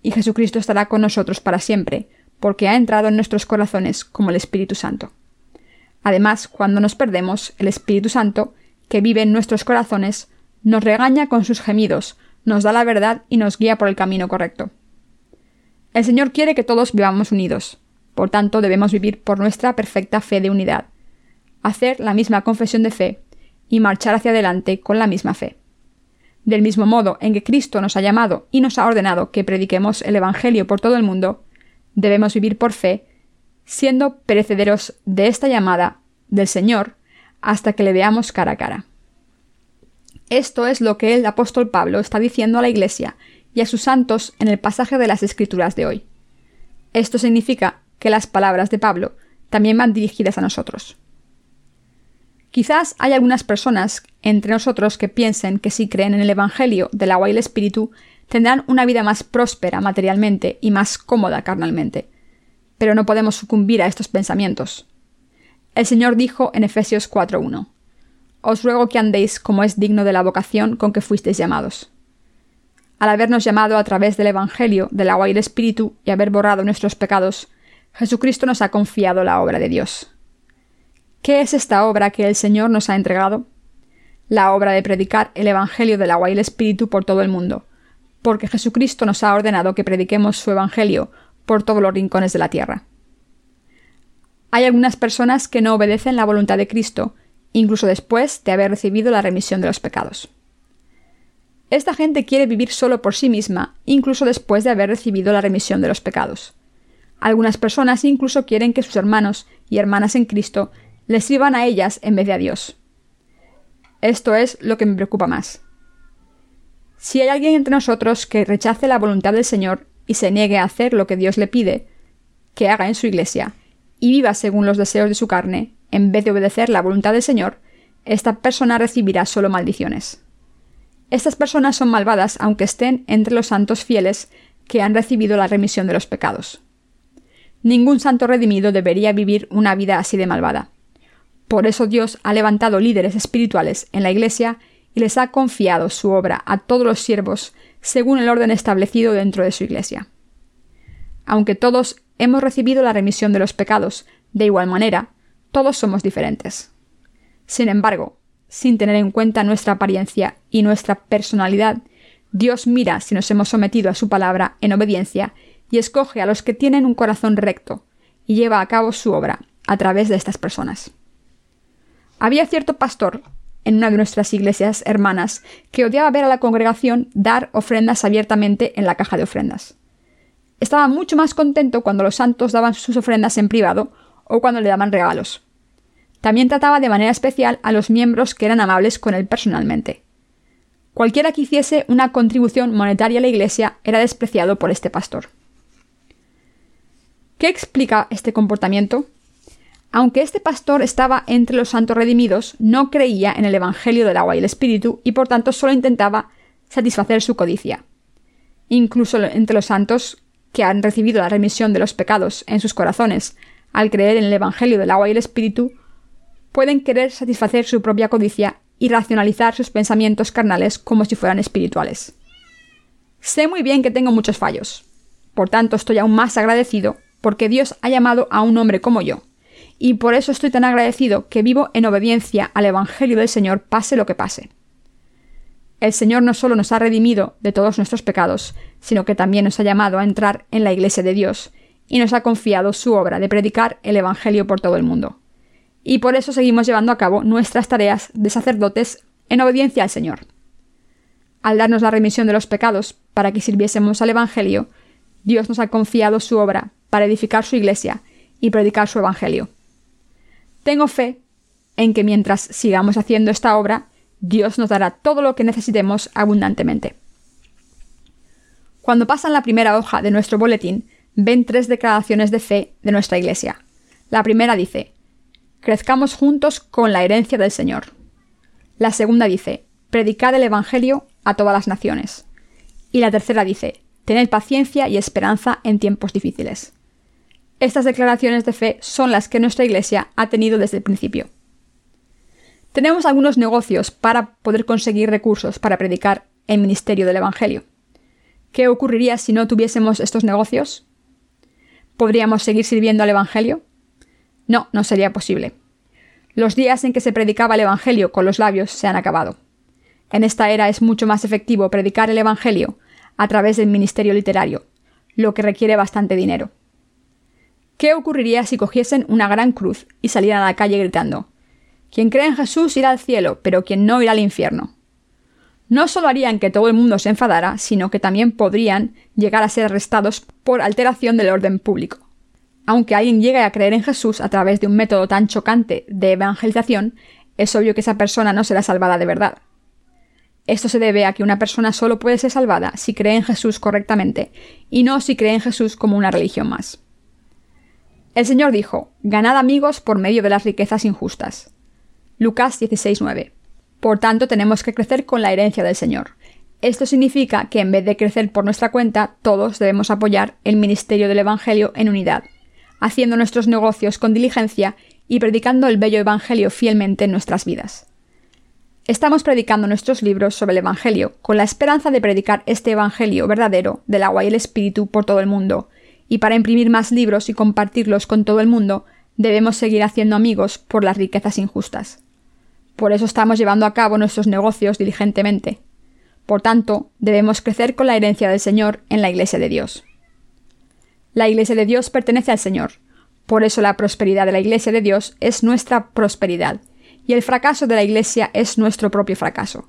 y 0.02 0.12
Jesucristo 0.12 0.58
estará 0.58 0.86
con 0.86 1.02
nosotros 1.02 1.40
para 1.40 1.58
siempre, 1.58 2.08
porque 2.40 2.68
ha 2.68 2.76
entrado 2.76 3.08
en 3.08 3.16
nuestros 3.16 3.44
corazones 3.44 4.04
como 4.04 4.30
el 4.30 4.36
Espíritu 4.36 4.74
Santo. 4.74 5.12
Además, 6.02 6.48
cuando 6.48 6.80
nos 6.80 6.94
perdemos, 6.94 7.52
el 7.58 7.68
Espíritu 7.68 8.08
Santo, 8.08 8.54
que 8.88 9.02
vive 9.02 9.22
en 9.22 9.32
nuestros 9.32 9.64
corazones, 9.64 10.28
nos 10.62 10.82
regaña 10.82 11.28
con 11.28 11.44
sus 11.44 11.60
gemidos, 11.60 12.16
nos 12.44 12.62
da 12.62 12.72
la 12.72 12.84
verdad 12.84 13.22
y 13.28 13.36
nos 13.36 13.58
guía 13.58 13.76
por 13.76 13.88
el 13.88 13.96
camino 13.96 14.28
correcto. 14.28 14.70
El 15.92 16.04
Señor 16.04 16.32
quiere 16.32 16.54
que 16.54 16.64
todos 16.64 16.92
vivamos 16.92 17.32
unidos, 17.32 17.78
por 18.14 18.30
tanto 18.30 18.60
debemos 18.60 18.92
vivir 18.92 19.22
por 19.22 19.38
nuestra 19.38 19.74
perfecta 19.76 20.20
fe 20.20 20.40
de 20.40 20.50
unidad, 20.50 20.86
hacer 21.62 22.00
la 22.00 22.14
misma 22.14 22.42
confesión 22.42 22.82
de 22.82 22.90
fe 22.90 23.20
y 23.68 23.80
marchar 23.80 24.14
hacia 24.14 24.30
adelante 24.30 24.80
con 24.80 24.98
la 24.98 25.06
misma 25.06 25.34
fe. 25.34 25.56
Del 26.44 26.62
mismo 26.62 26.86
modo 26.86 27.18
en 27.20 27.32
que 27.32 27.42
Cristo 27.42 27.80
nos 27.80 27.96
ha 27.96 28.00
llamado 28.00 28.48
y 28.50 28.60
nos 28.60 28.78
ha 28.78 28.86
ordenado 28.86 29.30
que 29.30 29.44
prediquemos 29.44 30.02
el 30.02 30.16
Evangelio 30.16 30.66
por 30.66 30.80
todo 30.80 30.96
el 30.96 31.02
mundo, 31.02 31.44
debemos 31.94 32.34
vivir 32.34 32.56
por 32.56 32.72
fe, 32.72 33.06
siendo 33.64 34.18
perecederos 34.20 34.94
de 35.04 35.26
esta 35.28 35.48
llamada 35.48 35.98
del 36.28 36.48
Señor 36.48 36.96
hasta 37.40 37.72
que 37.72 37.82
le 37.82 37.92
veamos 37.92 38.32
cara 38.32 38.52
a 38.52 38.56
cara. 38.56 38.86
Esto 40.30 40.68
es 40.68 40.80
lo 40.80 40.96
que 40.96 41.16
el 41.16 41.26
apóstol 41.26 41.70
Pablo 41.70 41.98
está 41.98 42.20
diciendo 42.20 42.58
a 42.58 42.62
la 42.62 42.68
Iglesia 42.68 43.16
y 43.52 43.62
a 43.62 43.66
sus 43.66 43.82
santos 43.82 44.32
en 44.38 44.46
el 44.46 44.60
pasaje 44.60 44.96
de 44.96 45.08
las 45.08 45.24
Escrituras 45.24 45.74
de 45.74 45.86
hoy. 45.86 46.06
Esto 46.92 47.18
significa 47.18 47.80
que 47.98 48.10
las 48.10 48.28
palabras 48.28 48.70
de 48.70 48.78
Pablo 48.78 49.16
también 49.50 49.76
van 49.76 49.92
dirigidas 49.92 50.38
a 50.38 50.40
nosotros. 50.40 50.96
Quizás 52.52 52.94
hay 52.98 53.12
algunas 53.12 53.42
personas 53.42 54.04
entre 54.22 54.52
nosotros 54.52 54.98
que 54.98 55.08
piensen 55.08 55.58
que 55.58 55.70
si 55.70 55.88
creen 55.88 56.14
en 56.14 56.20
el 56.20 56.30
Evangelio 56.30 56.90
del 56.92 57.10
agua 57.10 57.28
y 57.28 57.32
el 57.32 57.38
Espíritu, 57.38 57.90
tendrán 58.28 58.64
una 58.68 58.86
vida 58.86 59.02
más 59.02 59.24
próspera 59.24 59.80
materialmente 59.80 60.58
y 60.60 60.70
más 60.70 60.96
cómoda 60.96 61.42
carnalmente. 61.42 62.08
Pero 62.78 62.94
no 62.94 63.04
podemos 63.04 63.34
sucumbir 63.34 63.82
a 63.82 63.86
estos 63.86 64.06
pensamientos. 64.06 64.86
El 65.74 65.86
Señor 65.86 66.16
dijo 66.16 66.52
en 66.54 66.64
Efesios 66.64 67.10
4.1, 67.10 67.66
Os 68.42 68.62
ruego 68.62 68.88
que 68.88 68.98
andéis 68.98 69.38
como 69.38 69.64
es 69.64 69.78
digno 69.78 70.04
de 70.04 70.12
la 70.12 70.22
vocación 70.22 70.76
con 70.76 70.92
que 70.92 71.00
fuisteis 71.00 71.36
llamados. 71.36 71.90
Al 72.98 73.08
habernos 73.08 73.44
llamado 73.44 73.76
a 73.76 73.84
través 73.84 74.16
del 74.16 74.28
Evangelio 74.28 74.88
del 74.90 75.08
agua 75.08 75.28
y 75.28 75.32
el 75.32 75.38
Espíritu 75.38 75.94
y 76.04 76.10
haber 76.10 76.30
borrado 76.30 76.64
nuestros 76.64 76.94
pecados, 76.94 77.48
Jesucristo 77.92 78.46
nos 78.46 78.62
ha 78.62 78.70
confiado 78.70 79.24
la 79.24 79.40
obra 79.40 79.58
de 79.58 79.68
Dios. 79.68 80.10
¿Qué 81.22 81.40
es 81.40 81.54
esta 81.54 81.86
obra 81.86 82.10
que 82.10 82.26
el 82.28 82.34
Señor 82.34 82.70
nos 82.70 82.88
ha 82.88 82.96
entregado? 82.96 83.46
La 84.28 84.52
obra 84.52 84.72
de 84.72 84.82
predicar 84.82 85.30
el 85.34 85.48
Evangelio 85.48 85.98
del 85.98 86.10
agua 86.10 86.30
y 86.30 86.32
el 86.32 86.38
Espíritu 86.38 86.88
por 86.88 87.04
todo 87.04 87.20
el 87.20 87.28
mundo, 87.28 87.66
porque 88.22 88.48
Jesucristo 88.48 89.04
nos 89.06 89.22
ha 89.22 89.34
ordenado 89.34 89.74
que 89.74 89.84
prediquemos 89.84 90.38
su 90.38 90.50
Evangelio 90.50 91.10
por 91.46 91.62
todos 91.62 91.82
los 91.82 91.92
rincones 91.92 92.32
de 92.32 92.38
la 92.38 92.48
tierra. 92.48 92.84
Hay 94.50 94.64
algunas 94.64 94.96
personas 94.96 95.48
que 95.48 95.62
no 95.62 95.74
obedecen 95.74 96.16
la 96.16 96.24
voluntad 96.24 96.58
de 96.58 96.68
Cristo, 96.68 97.14
incluso 97.52 97.86
después 97.86 98.42
de 98.44 98.52
haber 98.52 98.70
recibido 98.70 99.10
la 99.10 99.22
remisión 99.22 99.60
de 99.60 99.66
los 99.66 99.80
pecados. 99.80 100.28
Esta 101.70 101.94
gente 101.94 102.24
quiere 102.24 102.46
vivir 102.46 102.70
solo 102.70 103.00
por 103.00 103.14
sí 103.14 103.28
misma, 103.28 103.76
incluso 103.84 104.24
después 104.24 104.64
de 104.64 104.70
haber 104.70 104.90
recibido 104.90 105.32
la 105.32 105.40
remisión 105.40 105.80
de 105.80 105.88
los 105.88 106.00
pecados. 106.00 106.54
Algunas 107.20 107.58
personas 107.58 108.04
incluso 108.04 108.46
quieren 108.46 108.72
que 108.72 108.82
sus 108.82 108.96
hermanos 108.96 109.46
y 109.68 109.78
hermanas 109.78 110.16
en 110.16 110.24
Cristo 110.24 110.72
les 111.06 111.24
sirvan 111.24 111.54
a 111.54 111.66
ellas 111.66 112.00
en 112.02 112.16
vez 112.16 112.26
de 112.26 112.32
a 112.32 112.38
Dios. 112.38 112.76
Esto 114.00 114.34
es 114.34 114.58
lo 114.60 114.78
que 114.78 114.86
me 114.86 114.94
preocupa 114.94 115.26
más. 115.26 115.60
Si 116.96 117.20
hay 117.20 117.28
alguien 117.28 117.54
entre 117.54 117.72
nosotros 117.72 118.26
que 118.26 118.44
rechace 118.44 118.88
la 118.88 118.98
voluntad 118.98 119.32
del 119.32 119.44
Señor 119.44 119.86
y 120.06 120.14
se 120.14 120.30
niegue 120.30 120.58
a 120.58 120.64
hacer 120.64 120.92
lo 120.92 121.06
que 121.06 121.16
Dios 121.16 121.36
le 121.36 121.46
pide 121.46 121.86
que 122.54 122.68
haga 122.68 122.88
en 122.88 122.94
su 122.94 123.06
iglesia, 123.06 123.54
y 124.00 124.10
viva 124.10 124.34
según 124.34 124.66
los 124.66 124.76
deseos 124.76 125.08
de 125.08 125.14
su 125.14 125.28
carne, 125.28 125.74
en 125.90 126.12
vez 126.12 126.24
de 126.24 126.30
obedecer 126.30 126.68
la 126.68 126.82
voluntad 126.82 127.12
del 127.12 127.22
Señor, 127.22 127.58
esta 128.04 128.40
persona 128.40 128.78
recibirá 128.78 129.26
solo 129.26 129.50
maldiciones. 129.50 130.22
Estas 131.10 131.36
personas 131.36 131.76
son 131.76 131.88
malvadas 131.88 132.36
aunque 132.40 132.64
estén 132.64 133.04
entre 133.06 133.34
los 133.34 133.48
santos 133.48 133.84
fieles 133.84 134.30
que 134.66 134.82
han 134.82 134.94
recibido 134.94 135.36
la 135.36 135.48
remisión 135.48 135.86
de 135.86 135.92
los 135.92 136.06
pecados. 136.06 136.62
Ningún 137.62 138.00
santo 138.00 138.26
redimido 138.26 138.72
debería 138.72 139.12
vivir 139.12 139.48
una 139.50 139.74
vida 139.74 139.98
así 139.98 140.16
de 140.16 140.26
malvada. 140.26 140.70
Por 141.48 141.66
eso 141.66 141.86
Dios 141.86 142.18
ha 142.22 142.32
levantado 142.32 142.78
líderes 142.78 143.16
espirituales 143.16 143.88
en 143.92 144.04
la 144.04 144.10
Iglesia 144.10 144.58
y 144.94 145.00
les 145.00 145.18
ha 145.18 145.32
confiado 145.32 145.90
su 145.90 146.10
obra 146.10 146.42
a 146.46 146.58
todos 146.58 146.86
los 146.86 147.00
siervos 147.00 147.54
según 147.80 148.18
el 148.18 148.28
orden 148.28 148.50
establecido 148.50 149.12
dentro 149.12 149.44
de 149.44 149.52
su 149.52 149.64
Iglesia. 149.64 150.08
Aunque 151.26 151.54
todos 151.54 151.96
hemos 152.18 152.42
recibido 152.42 152.82
la 152.82 152.92
remisión 152.92 153.32
de 153.32 153.40
los 153.40 153.52
pecados 153.52 154.06
de 154.32 154.46
igual 154.46 154.68
manera, 154.68 155.10
todos 155.50 155.76
somos 155.76 156.02
diferentes. 156.02 156.72
Sin 157.46 157.68
embargo, 157.68 158.18
sin 158.48 158.78
tener 158.78 158.96
en 158.96 159.10
cuenta 159.10 159.44
nuestra 159.44 159.74
apariencia 159.74 160.36
y 160.50 160.62
nuestra 160.62 160.96
personalidad, 160.96 161.78
Dios 162.32 162.66
mira 162.66 163.00
si 163.00 163.14
nos 163.14 163.30
hemos 163.30 163.48
sometido 163.48 163.90
a 163.90 163.94
su 163.94 164.08
palabra 164.08 164.56
en 164.60 164.72
obediencia 164.72 165.34
y 165.70 165.78
escoge 165.78 166.20
a 166.20 166.26
los 166.26 166.42
que 166.42 166.54
tienen 166.54 166.86
un 166.86 166.94
corazón 166.94 167.36
recto 167.36 167.84
y 168.26 168.34
lleva 168.34 168.60
a 168.60 168.66
cabo 168.66 168.92
su 168.92 169.12
obra 169.12 169.40
a 169.66 169.76
través 169.76 170.08
de 170.08 170.16
estas 170.16 170.38
personas. 170.38 170.92
Había 172.18 172.46
cierto 172.46 172.74
pastor 172.74 173.22
en 173.64 173.76
una 173.76 173.90
de 173.90 173.96
nuestras 173.96 174.32
iglesias 174.34 174.82
hermanas 174.86 175.42
que 175.70 175.84
odiaba 175.84 176.10
ver 176.10 176.24
a 176.24 176.28
la 176.28 176.38
congregación 176.38 177.08
dar 177.14 177.50
ofrendas 177.52 178.04
abiertamente 178.04 178.78
en 178.78 178.86
la 178.86 178.94
caja 178.94 179.16
de 179.16 179.22
ofrendas. 179.24 179.76
Estaba 180.60 180.88
mucho 180.88 181.16
más 181.16 181.34
contento 181.34 181.82
cuando 181.82 182.04
los 182.04 182.16
santos 182.16 182.52
daban 182.52 182.74
sus 182.74 182.96
ofrendas 182.96 183.38
en 183.38 183.48
privado 183.48 183.92
o 184.30 184.40
cuando 184.40 184.60
le 184.60 184.68
daban 184.68 184.92
regalos. 184.92 185.42
También 186.20 186.48
trataba 186.48 186.80
de 186.80 186.88
manera 186.88 187.10
especial 187.10 187.58
a 187.62 187.72
los 187.72 187.90
miembros 187.90 188.34
que 188.34 188.46
eran 188.46 188.60
amables 188.60 188.98
con 188.98 189.14
él 189.14 189.26
personalmente. 189.26 190.02
Cualquiera 190.94 191.32
que 191.32 191.42
hiciese 191.42 191.84
una 191.88 192.12
contribución 192.12 192.74
monetaria 192.74 193.18
a 193.18 193.22
la 193.22 193.28
iglesia 193.28 193.78
era 193.84 193.98
despreciado 193.98 194.56
por 194.56 194.70
este 194.70 194.88
pastor. 194.88 195.28
¿Qué 197.38 197.48
explica 197.48 198.06
este 198.10 198.32
comportamiento? 198.32 199.06
Aunque 199.92 200.22
este 200.22 200.38
pastor 200.38 200.82
estaba 200.82 201.24
entre 201.26 201.56
los 201.56 201.70
santos 201.70 201.96
redimidos, 201.96 202.54
no 202.58 202.90
creía 202.90 203.32
en 203.32 203.44
el 203.44 203.54
Evangelio 203.54 204.06
del 204.06 204.16
agua 204.16 204.36
y 204.36 204.38
el 204.38 204.44
Espíritu 204.44 205.00
y 205.02 205.12
por 205.12 205.26
tanto 205.26 205.52
solo 205.52 205.72
intentaba 205.72 206.28
satisfacer 206.68 207.22
su 207.22 207.34
codicia. 207.34 207.84
Incluso 208.68 209.20
entre 209.22 209.54
los 209.54 209.66
santos 209.66 210.22
que 210.52 210.62
han 210.62 210.82
recibido 210.82 211.20
la 211.20 211.28
remisión 211.28 211.72
de 211.72 211.80
los 211.80 211.94
pecados 211.94 212.44
en 212.46 212.60
sus 212.60 212.74
corazones 212.74 213.36
al 213.72 213.90
creer 213.90 214.16
en 214.16 214.24
el 214.24 214.32
Evangelio 214.32 214.78
del 214.78 214.90
agua 214.90 215.08
y 215.08 215.12
el 215.12 215.16
Espíritu, 215.16 215.72
pueden 216.52 216.82
querer 216.82 217.10
satisfacer 217.10 217.64
su 217.64 217.82
propia 217.82 218.08
codicia 218.08 218.60
y 218.78 218.88
racionalizar 218.88 219.54
sus 219.54 219.70
pensamientos 219.70 220.32
carnales 220.32 220.78
como 220.78 221.04
si 221.04 221.14
fueran 221.14 221.38
espirituales. 221.38 222.14
Sé 223.20 223.46
muy 223.46 223.62
bien 223.62 223.82
que 223.82 223.90
tengo 223.90 224.12
muchos 224.12 224.38
fallos. 224.38 224.84
Por 225.34 225.48
tanto, 225.48 225.76
estoy 225.76 225.98
aún 225.98 226.12
más 226.12 226.36
agradecido 226.36 226.96
porque 227.20 227.48
Dios 227.48 227.76
ha 227.82 227.88
llamado 227.88 228.26
a 228.30 228.40
un 228.40 228.56
hombre 228.56 228.80
como 228.80 229.02
yo, 229.02 229.22
y 229.78 229.94
por 229.94 230.14
eso 230.14 230.32
estoy 230.32 230.50
tan 230.50 230.64
agradecido 230.64 231.28
que 231.28 231.42
vivo 231.42 231.70
en 231.74 231.86
obediencia 231.86 232.50
al 232.54 232.66
Evangelio 232.66 233.16
del 233.16 233.28
Señor 233.28 233.62
pase 233.62 233.96
lo 233.96 234.06
que 234.06 234.14
pase. 234.14 234.50
El 235.80 235.92
Señor 235.92 236.22
no 236.22 236.34
solo 236.34 236.56
nos 236.56 236.72
ha 236.72 236.78
redimido 236.78 237.36
de 237.40 237.52
todos 237.52 237.78
nuestros 237.78 238.02
pecados, 238.02 238.54
sino 238.80 239.04
que 239.04 239.14
también 239.14 239.44
nos 239.44 239.58
ha 239.58 239.62
llamado 239.62 239.98
a 239.98 240.04
entrar 240.04 240.44
en 240.50 240.64
la 240.64 240.72
Iglesia 240.72 241.02
de 241.02 241.14
Dios, 241.14 241.52
y 241.90 241.98
nos 241.98 242.12
ha 242.12 242.22
confiado 242.22 242.72
su 242.72 242.94
obra 242.94 243.18
de 243.18 243.28
predicar 243.28 243.80
el 243.82 243.96
Evangelio 243.96 244.46
por 244.46 244.60
todo 244.60 244.76
el 244.76 244.84
mundo. 244.84 245.18
Y 245.82 245.98
por 245.98 246.14
eso 246.14 246.32
seguimos 246.32 246.66
llevando 246.66 246.92
a 246.92 246.98
cabo 246.98 247.24
nuestras 247.24 247.66
tareas 247.66 248.10
de 248.14 248.30
sacerdotes 248.30 249.02
en 249.28 249.40
obediencia 249.40 249.82
al 249.82 249.90
Señor. 249.90 250.20
Al 251.42 251.58
darnos 251.58 251.82
la 251.82 251.90
remisión 251.90 252.28
de 252.28 252.32
los 252.32 252.46
pecados 252.46 252.94
para 253.12 253.32
que 253.32 253.40
sirviésemos 253.40 254.00
al 254.00 254.10
Evangelio, 254.10 254.68
Dios 255.24 255.48
nos 255.48 255.58
ha 255.58 255.66
confiado 255.66 256.20
su 256.20 256.38
obra 256.38 256.70
para 256.90 257.06
edificar 257.06 257.44
su 257.44 257.56
Iglesia 257.56 258.02
y 258.40 258.50
predicar 258.50 258.86
su 258.86 259.00
Evangelio. 259.00 259.48
Tengo 260.62 260.86
fe 260.86 261.18
en 261.76 261.92
que 261.92 262.04
mientras 262.04 262.40
sigamos 262.40 262.98
haciendo 262.98 263.32
esta 263.32 263.56
obra, 263.56 263.86
Dios 264.20 264.60
nos 264.60 264.68
dará 264.68 264.92
todo 264.92 265.22
lo 265.22 265.34
que 265.34 265.42
necesitemos 265.42 266.08
abundantemente. 266.14 266.94
Cuando 268.80 269.08
pasan 269.08 269.32
la 269.32 269.42
primera 269.42 269.76
hoja 269.76 270.02
de 270.02 270.12
nuestro 270.12 270.38
boletín, 270.38 270.88
ven 271.14 271.44
tres 271.44 271.68
declaraciones 271.68 272.30
de 272.30 272.40
fe 272.40 272.74
de 272.82 272.92
nuestra 272.92 273.18
Iglesia. 273.18 273.64
La 274.10 274.22
primera 274.22 274.56
dice, 274.56 274.94
Crezcamos 275.60 276.14
juntos 276.14 276.60
con 276.60 276.92
la 276.92 277.04
herencia 277.04 277.36
del 277.36 277.50
Señor. 277.50 277.92
La 278.78 278.92
segunda 278.92 279.26
dice, 279.26 279.66
predicad 279.90 280.34
el 280.34 280.42
Evangelio 280.42 281.06
a 281.22 281.34
todas 281.34 281.52
las 281.52 281.68
naciones. 281.68 282.24
Y 282.90 283.00
la 283.00 283.10
tercera 283.10 283.44
dice, 283.44 283.82
tened 284.06 284.28
paciencia 284.30 284.88
y 284.88 284.96
esperanza 284.96 285.60
en 285.62 285.78
tiempos 285.78 286.12
difíciles. 286.12 286.72
Estas 287.60 287.84
declaraciones 287.84 288.46
de 288.46 288.54
fe 288.54 288.78
son 288.80 289.12
las 289.12 289.28
que 289.28 289.38
nuestra 289.38 289.66
Iglesia 289.66 290.08
ha 290.16 290.30
tenido 290.30 290.56
desde 290.56 290.78
el 290.78 290.82
principio. 290.82 291.28
Tenemos 292.72 293.04
algunos 293.04 293.36
negocios 293.36 293.90
para 293.90 294.36
poder 294.36 294.64
conseguir 294.64 295.10
recursos 295.10 295.58
para 295.58 295.76
predicar 295.76 296.24
el 296.46 296.60
ministerio 296.60 297.04
del 297.04 297.16
Evangelio. 297.16 297.64
¿Qué 298.52 298.68
ocurriría 298.68 299.18
si 299.18 299.32
no 299.32 299.46
tuviésemos 299.46 300.00
estos 300.00 300.24
negocios? 300.24 300.86
¿Podríamos 302.00 302.42
seguir 302.42 302.64
sirviendo 302.64 303.02
al 303.02 303.10
Evangelio? 303.10 303.60
No, 304.46 304.70
no 304.72 304.84
sería 304.84 305.12
posible. 305.12 305.52
Los 306.32 306.56
días 306.56 306.82
en 306.84 306.94
que 306.94 307.00
se 307.02 307.12
predicaba 307.12 307.56
el 307.56 307.60
Evangelio 307.60 308.10
con 308.10 308.24
los 308.24 308.38
labios 308.38 308.70
se 308.70 308.86
han 308.86 308.96
acabado. 308.96 309.36
En 310.10 310.24
esta 310.24 310.48
era 310.48 310.70
es 310.70 310.80
mucho 310.80 311.06
más 311.06 311.26
efectivo 311.26 311.70
predicar 311.70 312.08
el 312.08 312.16
Evangelio 312.16 312.78
a 313.18 313.28
través 313.28 313.58
del 313.58 313.66
ministerio 313.66 314.14
literario, 314.14 314.64
lo 315.14 315.34
que 315.34 315.42
requiere 315.42 315.76
bastante 315.76 316.16
dinero. 316.16 316.52
¿Qué 317.76 317.92
ocurriría 317.92 318.46
si 318.46 318.56
cogiesen 318.56 319.04
una 319.08 319.28
gran 319.28 319.52
cruz 319.52 319.86
y 320.00 320.08
salieran 320.08 320.40
a 320.40 320.46
la 320.46 320.56
calle 320.56 320.78
gritando 320.78 321.28
Quien 321.90 322.08
cree 322.08 322.28
en 322.28 322.36
Jesús 322.36 322.78
irá 322.78 322.88
al 322.88 322.98
cielo, 322.98 323.40
pero 323.42 323.62
quien 323.62 323.84
no 323.84 324.00
irá 324.00 324.12
al 324.12 324.20
infierno? 324.20 324.74
No 325.70 325.86
solo 325.86 326.08
harían 326.08 326.40
que 326.40 326.50
todo 326.50 326.66
el 326.66 326.74
mundo 326.74 326.98
se 326.98 327.10
enfadara, 327.10 327.56
sino 327.56 327.92
que 327.92 328.00
también 328.00 328.32
podrían 328.32 328.94
llegar 329.14 329.44
a 329.44 329.48
ser 329.48 329.66
arrestados 329.66 330.26
por 330.42 330.60
alteración 330.60 331.16
del 331.16 331.30
orden 331.30 331.60
público. 331.60 331.98
Aunque 332.66 332.96
alguien 332.96 333.22
llegue 333.22 333.38
a 333.38 333.52
creer 333.52 333.72
en 333.72 333.84
Jesús 333.84 334.20
a 334.20 334.28
través 334.28 334.60
de 334.60 334.66
un 334.66 334.74
método 334.74 335.06
tan 335.06 335.28
chocante 335.28 335.86
de 335.88 336.12
evangelización, 336.12 336.96
es 337.36 337.54
obvio 337.54 337.72
que 337.72 337.82
esa 337.82 337.96
persona 337.96 338.32
no 338.32 338.42
será 338.42 338.62
salvada 338.62 338.98
de 338.98 339.06
verdad. 339.06 339.38
Esto 340.48 340.68
se 340.68 340.80
debe 340.80 341.04
a 341.04 341.12
que 341.12 341.22
una 341.22 341.38
persona 341.38 341.72
solo 341.72 342.00
puede 342.00 342.18
ser 342.18 342.32
salvada 342.32 342.72
si 342.76 342.92
cree 342.92 343.14
en 343.14 343.22
Jesús 343.22 343.60
correctamente, 343.60 344.32
y 344.70 344.82
no 344.82 345.00
si 345.00 345.14
cree 345.14 345.34
en 345.34 345.40
Jesús 345.40 345.76
como 345.76 345.96
una 345.96 346.10
religión 346.10 346.48
más. 346.48 346.80
El 348.16 348.26
Señor 348.26 348.50
dijo, 348.50 348.90
Ganad 349.04 349.36
amigos 349.36 349.80
por 349.80 350.00
medio 350.00 350.24
de 350.24 350.30
las 350.30 350.42
riquezas 350.42 350.84
injustas. 350.84 351.54
Lucas 352.18 352.60
16:9. 352.60 353.34
Por 353.80 353.98
tanto, 353.98 354.28
tenemos 354.28 354.62
que 354.62 354.74
crecer 354.74 355.06
con 355.06 355.22
la 355.22 355.32
herencia 355.32 355.64
del 355.64 355.74
Señor. 355.74 356.10
Esto 356.62 356.84
significa 356.84 357.48
que 357.48 357.60
en 357.60 357.72
vez 357.72 357.84
de 357.86 357.96
crecer 357.96 358.30
por 358.30 358.44
nuestra 358.44 358.70
cuenta, 358.70 359.16
todos 359.22 359.58
debemos 359.58 359.90
apoyar 359.90 360.34
el 360.44 360.56
ministerio 360.56 361.08
del 361.08 361.20
Evangelio 361.20 361.72
en 361.74 361.88
unidad, 361.88 362.24
haciendo 362.80 363.16
nuestros 363.16 363.48
negocios 363.48 363.98
con 363.98 364.12
diligencia 364.12 364.76
y 365.08 365.18
predicando 365.20 365.68
el 365.68 365.78
bello 365.78 365.98
Evangelio 365.98 366.50
fielmente 366.50 367.06
en 367.06 367.12
nuestras 367.12 367.46
vidas. 367.46 367.86
Estamos 368.86 369.22
predicando 369.22 369.66
nuestros 369.66 370.02
libros 370.02 370.34
sobre 370.34 370.52
el 370.52 370.58
Evangelio 370.58 371.14
con 371.22 371.38
la 371.38 371.44
esperanza 371.44 371.90
de 371.90 372.00
predicar 372.00 372.42
este 372.44 372.72
Evangelio 372.72 373.26
verdadero 373.26 373.82
del 373.86 374.02
agua 374.02 374.24
y 374.24 374.26
el 374.26 374.34
Espíritu 374.34 374.86
por 374.86 375.06
todo 375.06 375.20
el 375.20 375.26
mundo, 375.26 375.70
y 376.08 376.18
para 376.18 376.34
imprimir 376.34 376.68
más 376.68 376.92
libros 376.92 377.28
y 377.30 377.34
compartirlos 377.34 378.06
con 378.06 378.24
todo 378.24 378.40
el 378.40 378.48
mundo, 378.48 378.84
debemos 379.16 379.56
seguir 379.56 379.82
haciendo 379.82 380.16
amigos 380.16 380.58
por 380.58 380.84
las 380.84 380.96
riquezas 380.96 381.38
injustas. 381.38 382.02
Por 382.80 382.94
eso 382.94 383.04
estamos 383.04 383.36
llevando 383.36 383.66
a 383.66 383.74
cabo 383.74 383.98
nuestros 383.98 384.26
negocios 384.26 384.78
diligentemente. 384.78 385.58
Por 386.24 386.40
tanto, 386.40 386.90
debemos 386.98 387.42
crecer 387.42 387.74
con 387.74 387.86
la 387.86 387.94
herencia 387.94 388.30
del 388.30 388.40
Señor 388.40 388.80
en 388.88 389.02
la 389.02 389.10
Iglesia 389.10 389.38
de 389.38 389.50
Dios. 389.50 389.84
La 391.12 391.28
Iglesia 391.28 391.54
de 391.54 391.66
Dios 391.66 391.90
pertenece 391.90 392.32
al 392.32 392.38
Señor. 392.38 392.72
Por 393.26 393.44
eso 393.44 393.60
la 393.60 393.76
prosperidad 393.76 394.24
de 394.24 394.32
la 394.32 394.40
Iglesia 394.40 394.72
de 394.72 394.80
Dios 394.80 395.14
es 395.20 395.42
nuestra 395.42 395.90
prosperidad, 395.90 396.62
y 397.06 397.12
el 397.12 397.20
fracaso 397.20 397.66
de 397.66 397.74
la 397.74 397.82
Iglesia 397.82 398.30
es 398.32 398.56
nuestro 398.56 398.90
propio 398.90 399.14
fracaso. 399.14 399.68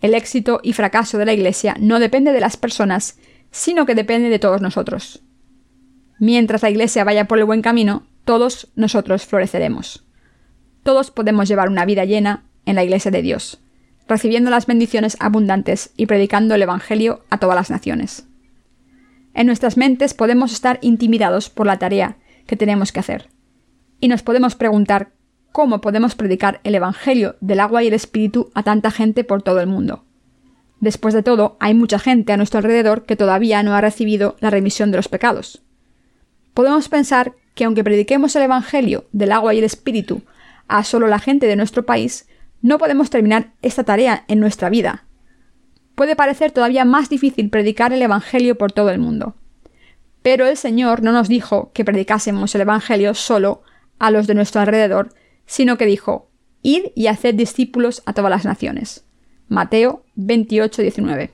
El 0.00 0.14
éxito 0.14 0.60
y 0.62 0.72
fracaso 0.72 1.18
de 1.18 1.26
la 1.26 1.34
Iglesia 1.34 1.76
no 1.78 1.98
depende 1.98 2.32
de 2.32 2.40
las 2.40 2.56
personas, 2.56 3.18
sino 3.50 3.84
que 3.84 3.94
depende 3.94 4.30
de 4.30 4.38
todos 4.38 4.62
nosotros. 4.62 5.22
Mientras 6.18 6.62
la 6.62 6.70
Iglesia 6.70 7.04
vaya 7.04 7.26
por 7.28 7.40
el 7.40 7.44
buen 7.44 7.60
camino, 7.60 8.06
todos 8.24 8.68
nosotros 8.74 9.26
floreceremos. 9.26 10.07
Todos 10.88 11.10
podemos 11.10 11.46
llevar 11.46 11.68
una 11.68 11.84
vida 11.84 12.06
llena 12.06 12.44
en 12.64 12.74
la 12.74 12.82
Iglesia 12.82 13.10
de 13.10 13.20
Dios, 13.20 13.60
recibiendo 14.08 14.48
las 14.48 14.64
bendiciones 14.64 15.18
abundantes 15.20 15.92
y 15.98 16.06
predicando 16.06 16.54
el 16.54 16.62
Evangelio 16.62 17.26
a 17.28 17.36
todas 17.36 17.56
las 17.56 17.68
naciones. 17.68 18.26
En 19.34 19.48
nuestras 19.48 19.76
mentes 19.76 20.14
podemos 20.14 20.50
estar 20.50 20.78
intimidados 20.80 21.50
por 21.50 21.66
la 21.66 21.78
tarea 21.78 22.16
que 22.46 22.56
tenemos 22.56 22.90
que 22.90 23.00
hacer, 23.00 23.28
y 24.00 24.08
nos 24.08 24.22
podemos 24.22 24.54
preguntar 24.54 25.10
cómo 25.52 25.82
podemos 25.82 26.14
predicar 26.14 26.58
el 26.64 26.74
Evangelio 26.74 27.36
del 27.42 27.60
agua 27.60 27.82
y 27.82 27.88
el 27.88 27.92
Espíritu 27.92 28.50
a 28.54 28.62
tanta 28.62 28.90
gente 28.90 29.24
por 29.24 29.42
todo 29.42 29.60
el 29.60 29.66
mundo. 29.66 30.06
Después 30.80 31.12
de 31.12 31.22
todo, 31.22 31.58
hay 31.60 31.74
mucha 31.74 31.98
gente 31.98 32.32
a 32.32 32.38
nuestro 32.38 32.60
alrededor 32.60 33.04
que 33.04 33.14
todavía 33.14 33.62
no 33.62 33.74
ha 33.74 33.82
recibido 33.82 34.36
la 34.40 34.48
remisión 34.48 34.90
de 34.90 34.96
los 34.96 35.08
pecados. 35.08 35.60
Podemos 36.54 36.88
pensar 36.88 37.34
que 37.54 37.64
aunque 37.64 37.84
prediquemos 37.84 38.34
el 38.36 38.44
Evangelio 38.44 39.04
del 39.12 39.32
agua 39.32 39.52
y 39.52 39.58
el 39.58 39.64
Espíritu 39.64 40.22
a 40.68 40.84
solo 40.84 41.08
la 41.08 41.18
gente 41.18 41.46
de 41.46 41.56
nuestro 41.56 41.84
país, 41.84 42.28
no 42.62 42.78
podemos 42.78 43.10
terminar 43.10 43.52
esta 43.62 43.84
tarea 43.84 44.24
en 44.28 44.40
nuestra 44.40 44.68
vida, 44.68 45.08
puede 45.98 46.14
parecer 46.14 46.52
todavía 46.52 46.84
más 46.84 47.08
difícil 47.08 47.50
predicar 47.50 47.92
el 47.92 48.00
Evangelio 48.00 48.56
por 48.56 48.70
todo 48.70 48.90
el 48.90 49.00
mundo. 49.00 49.34
Pero 50.22 50.46
el 50.46 50.56
Señor 50.56 51.02
no 51.02 51.10
nos 51.10 51.28
dijo 51.28 51.72
que 51.72 51.84
predicásemos 51.84 52.54
el 52.54 52.60
Evangelio 52.60 53.14
solo 53.14 53.62
a 53.98 54.12
los 54.12 54.28
de 54.28 54.34
nuestro 54.34 54.60
alrededor, 54.60 55.12
sino 55.44 55.76
que 55.76 55.86
dijo, 55.86 56.30
Id 56.62 56.92
y 56.94 57.08
haced 57.08 57.34
discípulos 57.34 58.02
a 58.06 58.12
todas 58.12 58.30
las 58.30 58.44
naciones. 58.44 59.06
Mateo 59.48 60.04
28, 60.14 60.82
19. 60.82 61.32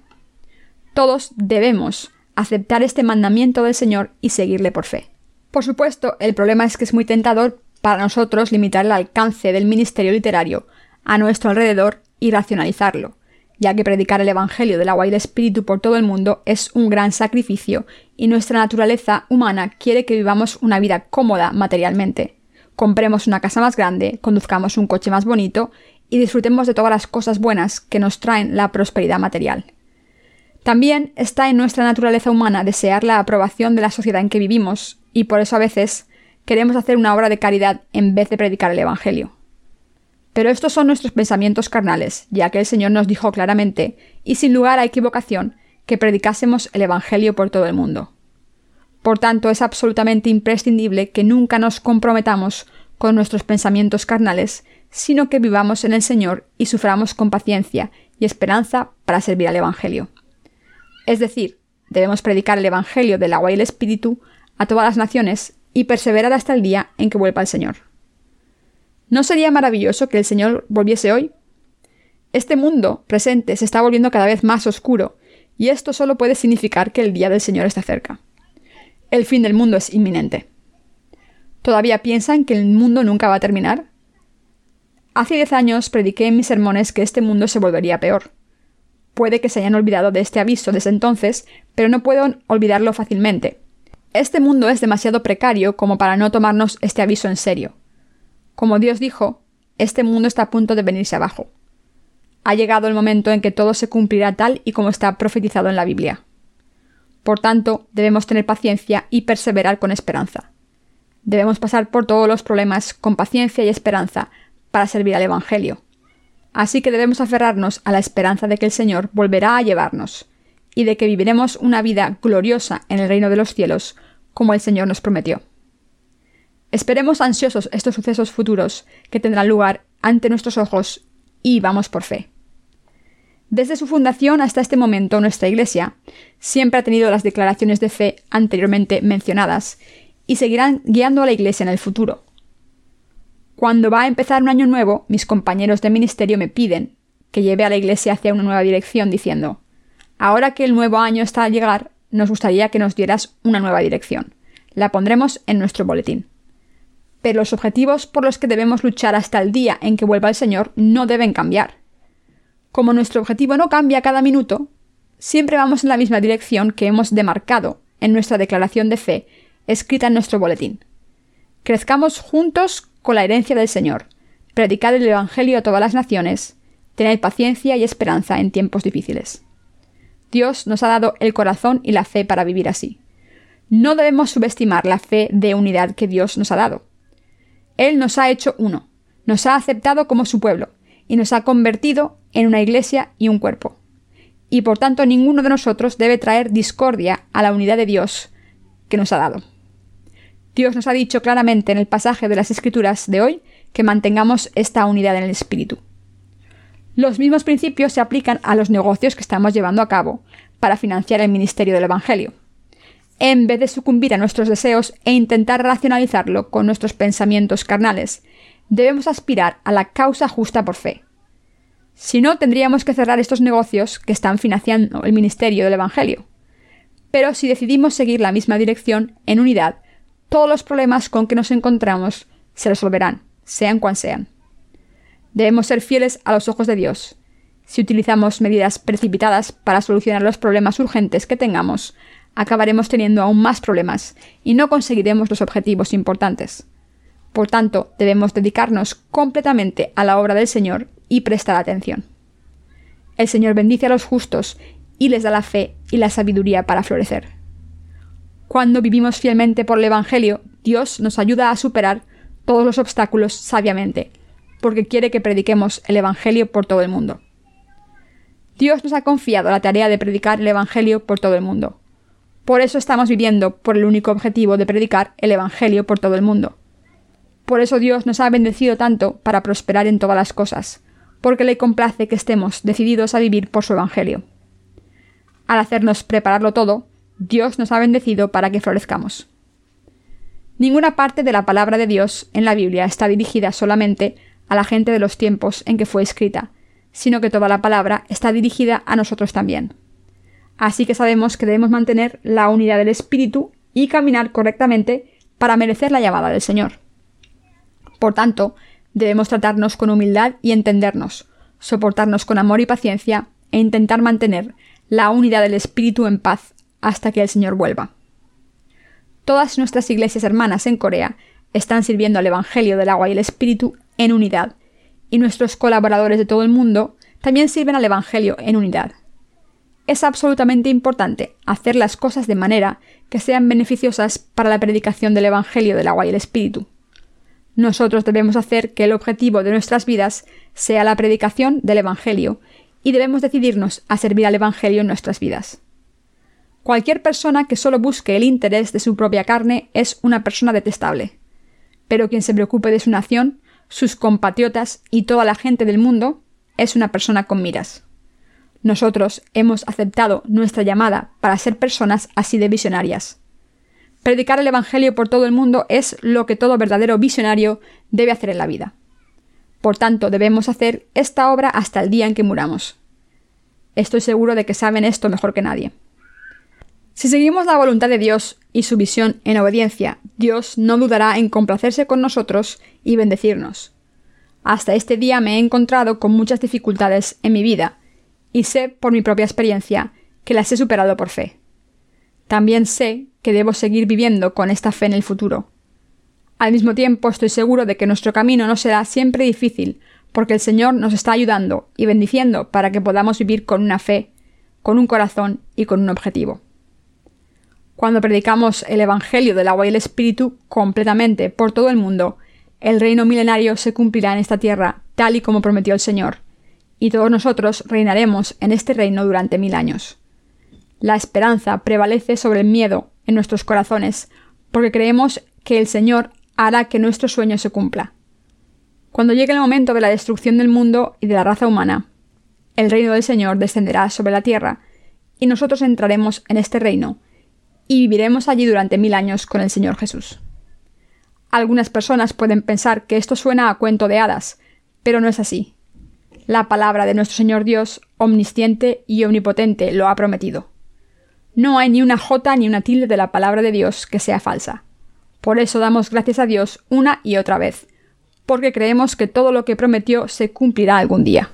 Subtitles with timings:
[0.95, 5.11] Todos debemos aceptar este mandamiento del Señor y seguirle por fe.
[5.51, 9.67] Por supuesto, el problema es que es muy tentador para nosotros limitar el alcance del
[9.67, 10.67] ministerio literario
[11.05, 13.19] a nuestro alrededor y racionalizarlo,
[13.59, 16.71] ya que predicar el Evangelio del agua y del Espíritu por todo el mundo es
[16.73, 17.85] un gran sacrificio
[18.17, 22.39] y nuestra naturaleza humana quiere que vivamos una vida cómoda materialmente.
[22.75, 25.71] Compremos una casa más grande, conduzcamos un coche más bonito
[26.09, 29.75] y disfrutemos de todas las cosas buenas que nos traen la prosperidad material.
[30.63, 35.01] También está en nuestra naturaleza humana desear la aprobación de la sociedad en que vivimos
[35.13, 36.07] y por eso a veces
[36.45, 39.33] queremos hacer una obra de caridad en vez de predicar el Evangelio.
[40.33, 44.53] Pero estos son nuestros pensamientos carnales, ya que el Señor nos dijo claramente, y sin
[44.53, 48.13] lugar a equivocación, que predicásemos el Evangelio por todo el mundo.
[49.03, 52.67] Por tanto, es absolutamente imprescindible que nunca nos comprometamos
[52.99, 58.25] con nuestros pensamientos carnales, sino que vivamos en el Señor y suframos con paciencia y
[58.25, 60.09] esperanza para servir al Evangelio.
[61.07, 61.59] Es decir,
[61.91, 64.21] debemos predicar el Evangelio del agua y el Espíritu
[64.57, 67.77] a todas las naciones y perseverar hasta el día en que vuelva el Señor.
[69.11, 71.33] ¿No sería maravilloso que el Señor volviese hoy?
[72.33, 75.19] Este mundo presente se está volviendo cada vez más oscuro,
[75.59, 78.21] y esto solo puede significar que el día del Señor está cerca.
[79.11, 80.49] El fin del mundo es inminente.
[81.63, 83.91] ¿Todavía piensan que el mundo nunca va a terminar?
[85.15, 88.33] Hace diez años prediqué en mis sermones que este mundo se volvería peor.
[89.15, 93.61] Puede que se hayan olvidado de este aviso desde entonces, pero no puedo olvidarlo fácilmente.
[94.15, 97.75] Este mundo es demasiado precario como para no tomarnos este aviso en serio.
[98.55, 99.43] Como Dios dijo,
[99.77, 101.49] este mundo está a punto de venirse abajo.
[102.45, 105.75] Ha llegado el momento en que todo se cumplirá tal y como está profetizado en
[105.75, 106.21] la Biblia.
[107.25, 110.53] Por tanto, debemos tener paciencia y perseverar con esperanza.
[111.25, 114.31] Debemos pasar por todos los problemas con paciencia y esperanza
[114.71, 115.83] para servir al Evangelio.
[116.53, 120.29] Así que debemos aferrarnos a la esperanza de que el Señor volverá a llevarnos,
[120.75, 123.97] y de que viviremos una vida gloriosa en el reino de los cielos,
[124.33, 125.43] como el Señor nos prometió.
[126.73, 131.07] Esperemos ansiosos estos sucesos futuros que tendrán lugar ante nuestros ojos
[131.43, 132.31] y vamos por fe.
[133.51, 135.95] Desde su fundación hasta este momento, nuestra Iglesia
[136.41, 139.79] siempre ha tenido las declaraciones de fe anteriormente mencionadas
[140.27, 142.25] y seguirán guiando a la Iglesia en el futuro.
[143.55, 146.97] Cuando va a empezar un año nuevo, mis compañeros de ministerio me piden
[147.31, 149.61] que lleve a la Iglesia hacia una nueva dirección diciendo,
[150.19, 153.81] ahora que el nuevo año está a llegar, nos gustaría que nos dieras una nueva
[153.81, 154.35] dirección.
[154.75, 156.27] La pondremos en nuestro boletín.
[157.23, 160.35] Pero los objetivos por los que debemos luchar hasta el día en que vuelva el
[160.35, 161.79] Señor no deben cambiar.
[162.71, 164.69] Como nuestro objetivo no cambia cada minuto,
[165.19, 169.27] siempre vamos en la misma dirección que hemos demarcado en nuestra declaración de fe
[169.67, 170.85] escrita en nuestro boletín.
[171.63, 174.07] Crezcamos juntos con la herencia del Señor,
[174.53, 176.57] predicad el Evangelio a todas las naciones,
[176.95, 179.43] tened paciencia y esperanza en tiempos difíciles.
[180.35, 182.99] Dios nos ha dado el corazón y la fe para vivir así.
[183.71, 186.83] No debemos subestimar la fe de unidad que Dios nos ha dado.
[187.77, 188.89] Él nos ha hecho uno,
[189.27, 190.71] nos ha aceptado como su pueblo,
[191.07, 193.77] y nos ha convertido en una iglesia y un cuerpo.
[194.51, 198.31] Y por tanto ninguno de nosotros debe traer discordia a la unidad de Dios
[198.89, 199.41] que nos ha dado.
[200.57, 203.43] Dios nos ha dicho claramente en el pasaje de las Escrituras de hoy
[203.73, 205.79] que mantengamos esta unidad en el Espíritu.
[206.97, 210.23] Los mismos principios se aplican a los negocios que estamos llevando a cabo
[210.61, 212.33] para financiar el ministerio del Evangelio.
[213.19, 218.23] En vez de sucumbir a nuestros deseos e intentar racionalizarlo con nuestros pensamientos carnales,
[218.69, 221.03] debemos aspirar a la causa justa por fe.
[221.95, 226.27] Si no, tendríamos que cerrar estos negocios que están financiando el ministerio del Evangelio.
[227.11, 229.77] Pero si decidimos seguir la misma dirección, en unidad,
[230.29, 234.34] todos los problemas con que nos encontramos se resolverán, sean cuan sean.
[235.35, 237.17] Debemos ser fieles a los ojos de Dios.
[237.67, 241.95] Si utilizamos medidas precipitadas para solucionar los problemas urgentes que tengamos,
[242.35, 246.67] acabaremos teniendo aún más problemas y no conseguiremos los objetivos importantes.
[247.33, 252.05] Por tanto, debemos dedicarnos completamente a la obra del Señor y prestar atención.
[253.17, 254.59] El Señor bendice a los justos
[254.99, 257.29] y les da la fe y la sabiduría para florecer.
[258.47, 262.03] Cuando vivimos fielmente por el Evangelio, Dios nos ayuda a superar
[262.45, 264.13] todos los obstáculos sabiamente,
[264.65, 267.21] porque quiere que prediquemos el Evangelio por todo el mundo.
[268.57, 271.81] Dios nos ha confiado la tarea de predicar el Evangelio por todo el mundo.
[272.47, 276.23] Por eso estamos viviendo por el único objetivo de predicar el Evangelio por todo el
[276.23, 276.57] mundo.
[277.45, 280.83] Por eso Dios nos ha bendecido tanto para prosperar en todas las cosas,
[281.21, 284.23] porque le complace que estemos decididos a vivir por su Evangelio.
[285.47, 286.87] Al hacernos prepararlo todo,
[287.19, 289.29] Dios nos ha bendecido para que florezcamos.
[290.57, 294.17] Ninguna parte de la palabra de Dios en la Biblia está dirigida solamente
[294.49, 296.51] a la gente de los tiempos en que fue escrita,
[296.93, 299.75] sino que toda la palabra está dirigida a nosotros también.
[300.57, 305.91] Así que sabemos que debemos mantener la unidad del Espíritu y caminar correctamente para merecer
[305.91, 306.79] la llamada del Señor.
[307.99, 308.55] Por tanto,
[308.93, 311.29] debemos tratarnos con humildad y entendernos,
[311.59, 314.55] soportarnos con amor y paciencia e intentar mantener
[314.89, 317.91] la unidad del Espíritu en paz hasta que el Señor vuelva.
[319.25, 321.17] Todas nuestras iglesias hermanas en Corea
[321.55, 324.57] están sirviendo al Evangelio del agua y el Espíritu en unidad,
[325.09, 328.93] y nuestros colaboradores de todo el mundo también sirven al Evangelio en unidad.
[329.87, 335.27] Es absolutamente importante hacer las cosas de manera que sean beneficiosas para la predicación del
[335.27, 336.67] Evangelio del agua y el Espíritu.
[337.55, 342.41] Nosotros debemos hacer que el objetivo de nuestras vidas sea la predicación del Evangelio
[342.83, 345.61] y debemos decidirnos a servir al Evangelio en nuestras vidas.
[346.63, 351.19] Cualquier persona que solo busque el interés de su propia carne es una persona detestable.
[351.89, 356.23] Pero quien se preocupe de su nación, sus compatriotas y toda la gente del mundo
[356.57, 357.85] es una persona con miras.
[358.63, 363.21] Nosotros hemos aceptado nuestra llamada para ser personas así de visionarias.
[364.03, 368.31] Predicar el Evangelio por todo el mundo es lo que todo verdadero visionario debe hacer
[368.31, 368.75] en la vida.
[369.61, 372.77] Por tanto, debemos hacer esta obra hasta el día en que muramos.
[373.77, 375.73] Estoy seguro de que saben esto mejor que nadie.
[376.93, 381.29] Si seguimos la voluntad de Dios y su visión en obediencia, Dios no dudará en
[381.29, 383.75] complacerse con nosotros y bendecirnos.
[384.45, 387.79] Hasta este día me he encontrado con muchas dificultades en mi vida,
[388.33, 391.41] y sé por mi propia experiencia que las he superado por fe.
[392.29, 395.51] También sé que debo seguir viviendo con esta fe en el futuro.
[396.39, 399.81] Al mismo tiempo estoy seguro de que nuestro camino no será siempre difícil,
[400.13, 404.13] porque el Señor nos está ayudando y bendiciendo para que podamos vivir con una fe,
[404.63, 406.41] con un corazón y con un objetivo.
[407.77, 412.19] Cuando predicamos el Evangelio del agua y el Espíritu completamente por todo el mundo,
[412.61, 416.19] el reino milenario se cumplirá en esta tierra tal y como prometió el Señor,
[416.79, 419.99] y todos nosotros reinaremos en este reino durante mil años.
[420.81, 424.09] La esperanza prevalece sobre el miedo en nuestros corazones,
[424.51, 427.93] porque creemos que el Señor hará que nuestro sueño se cumpla.
[428.93, 431.87] Cuando llegue el momento de la destrucción del mundo y de la raza humana,
[432.57, 434.61] el reino del Señor descenderá sobre la tierra,
[435.19, 436.99] y nosotros entraremos en este reino,
[437.67, 440.21] y viviremos allí durante mil años con el Señor Jesús.
[441.31, 444.39] Algunas personas pueden pensar que esto suena a cuento de hadas,
[444.83, 445.55] pero no es así.
[446.27, 450.49] La palabra de nuestro Señor Dios, omnisciente y omnipotente, lo ha prometido.
[451.35, 454.21] No hay ni una jota ni una tilde de la palabra de Dios que sea
[454.21, 454.63] falsa.
[455.21, 457.67] Por eso damos gracias a Dios una y otra vez,
[458.27, 461.31] porque creemos que todo lo que prometió se cumplirá algún día.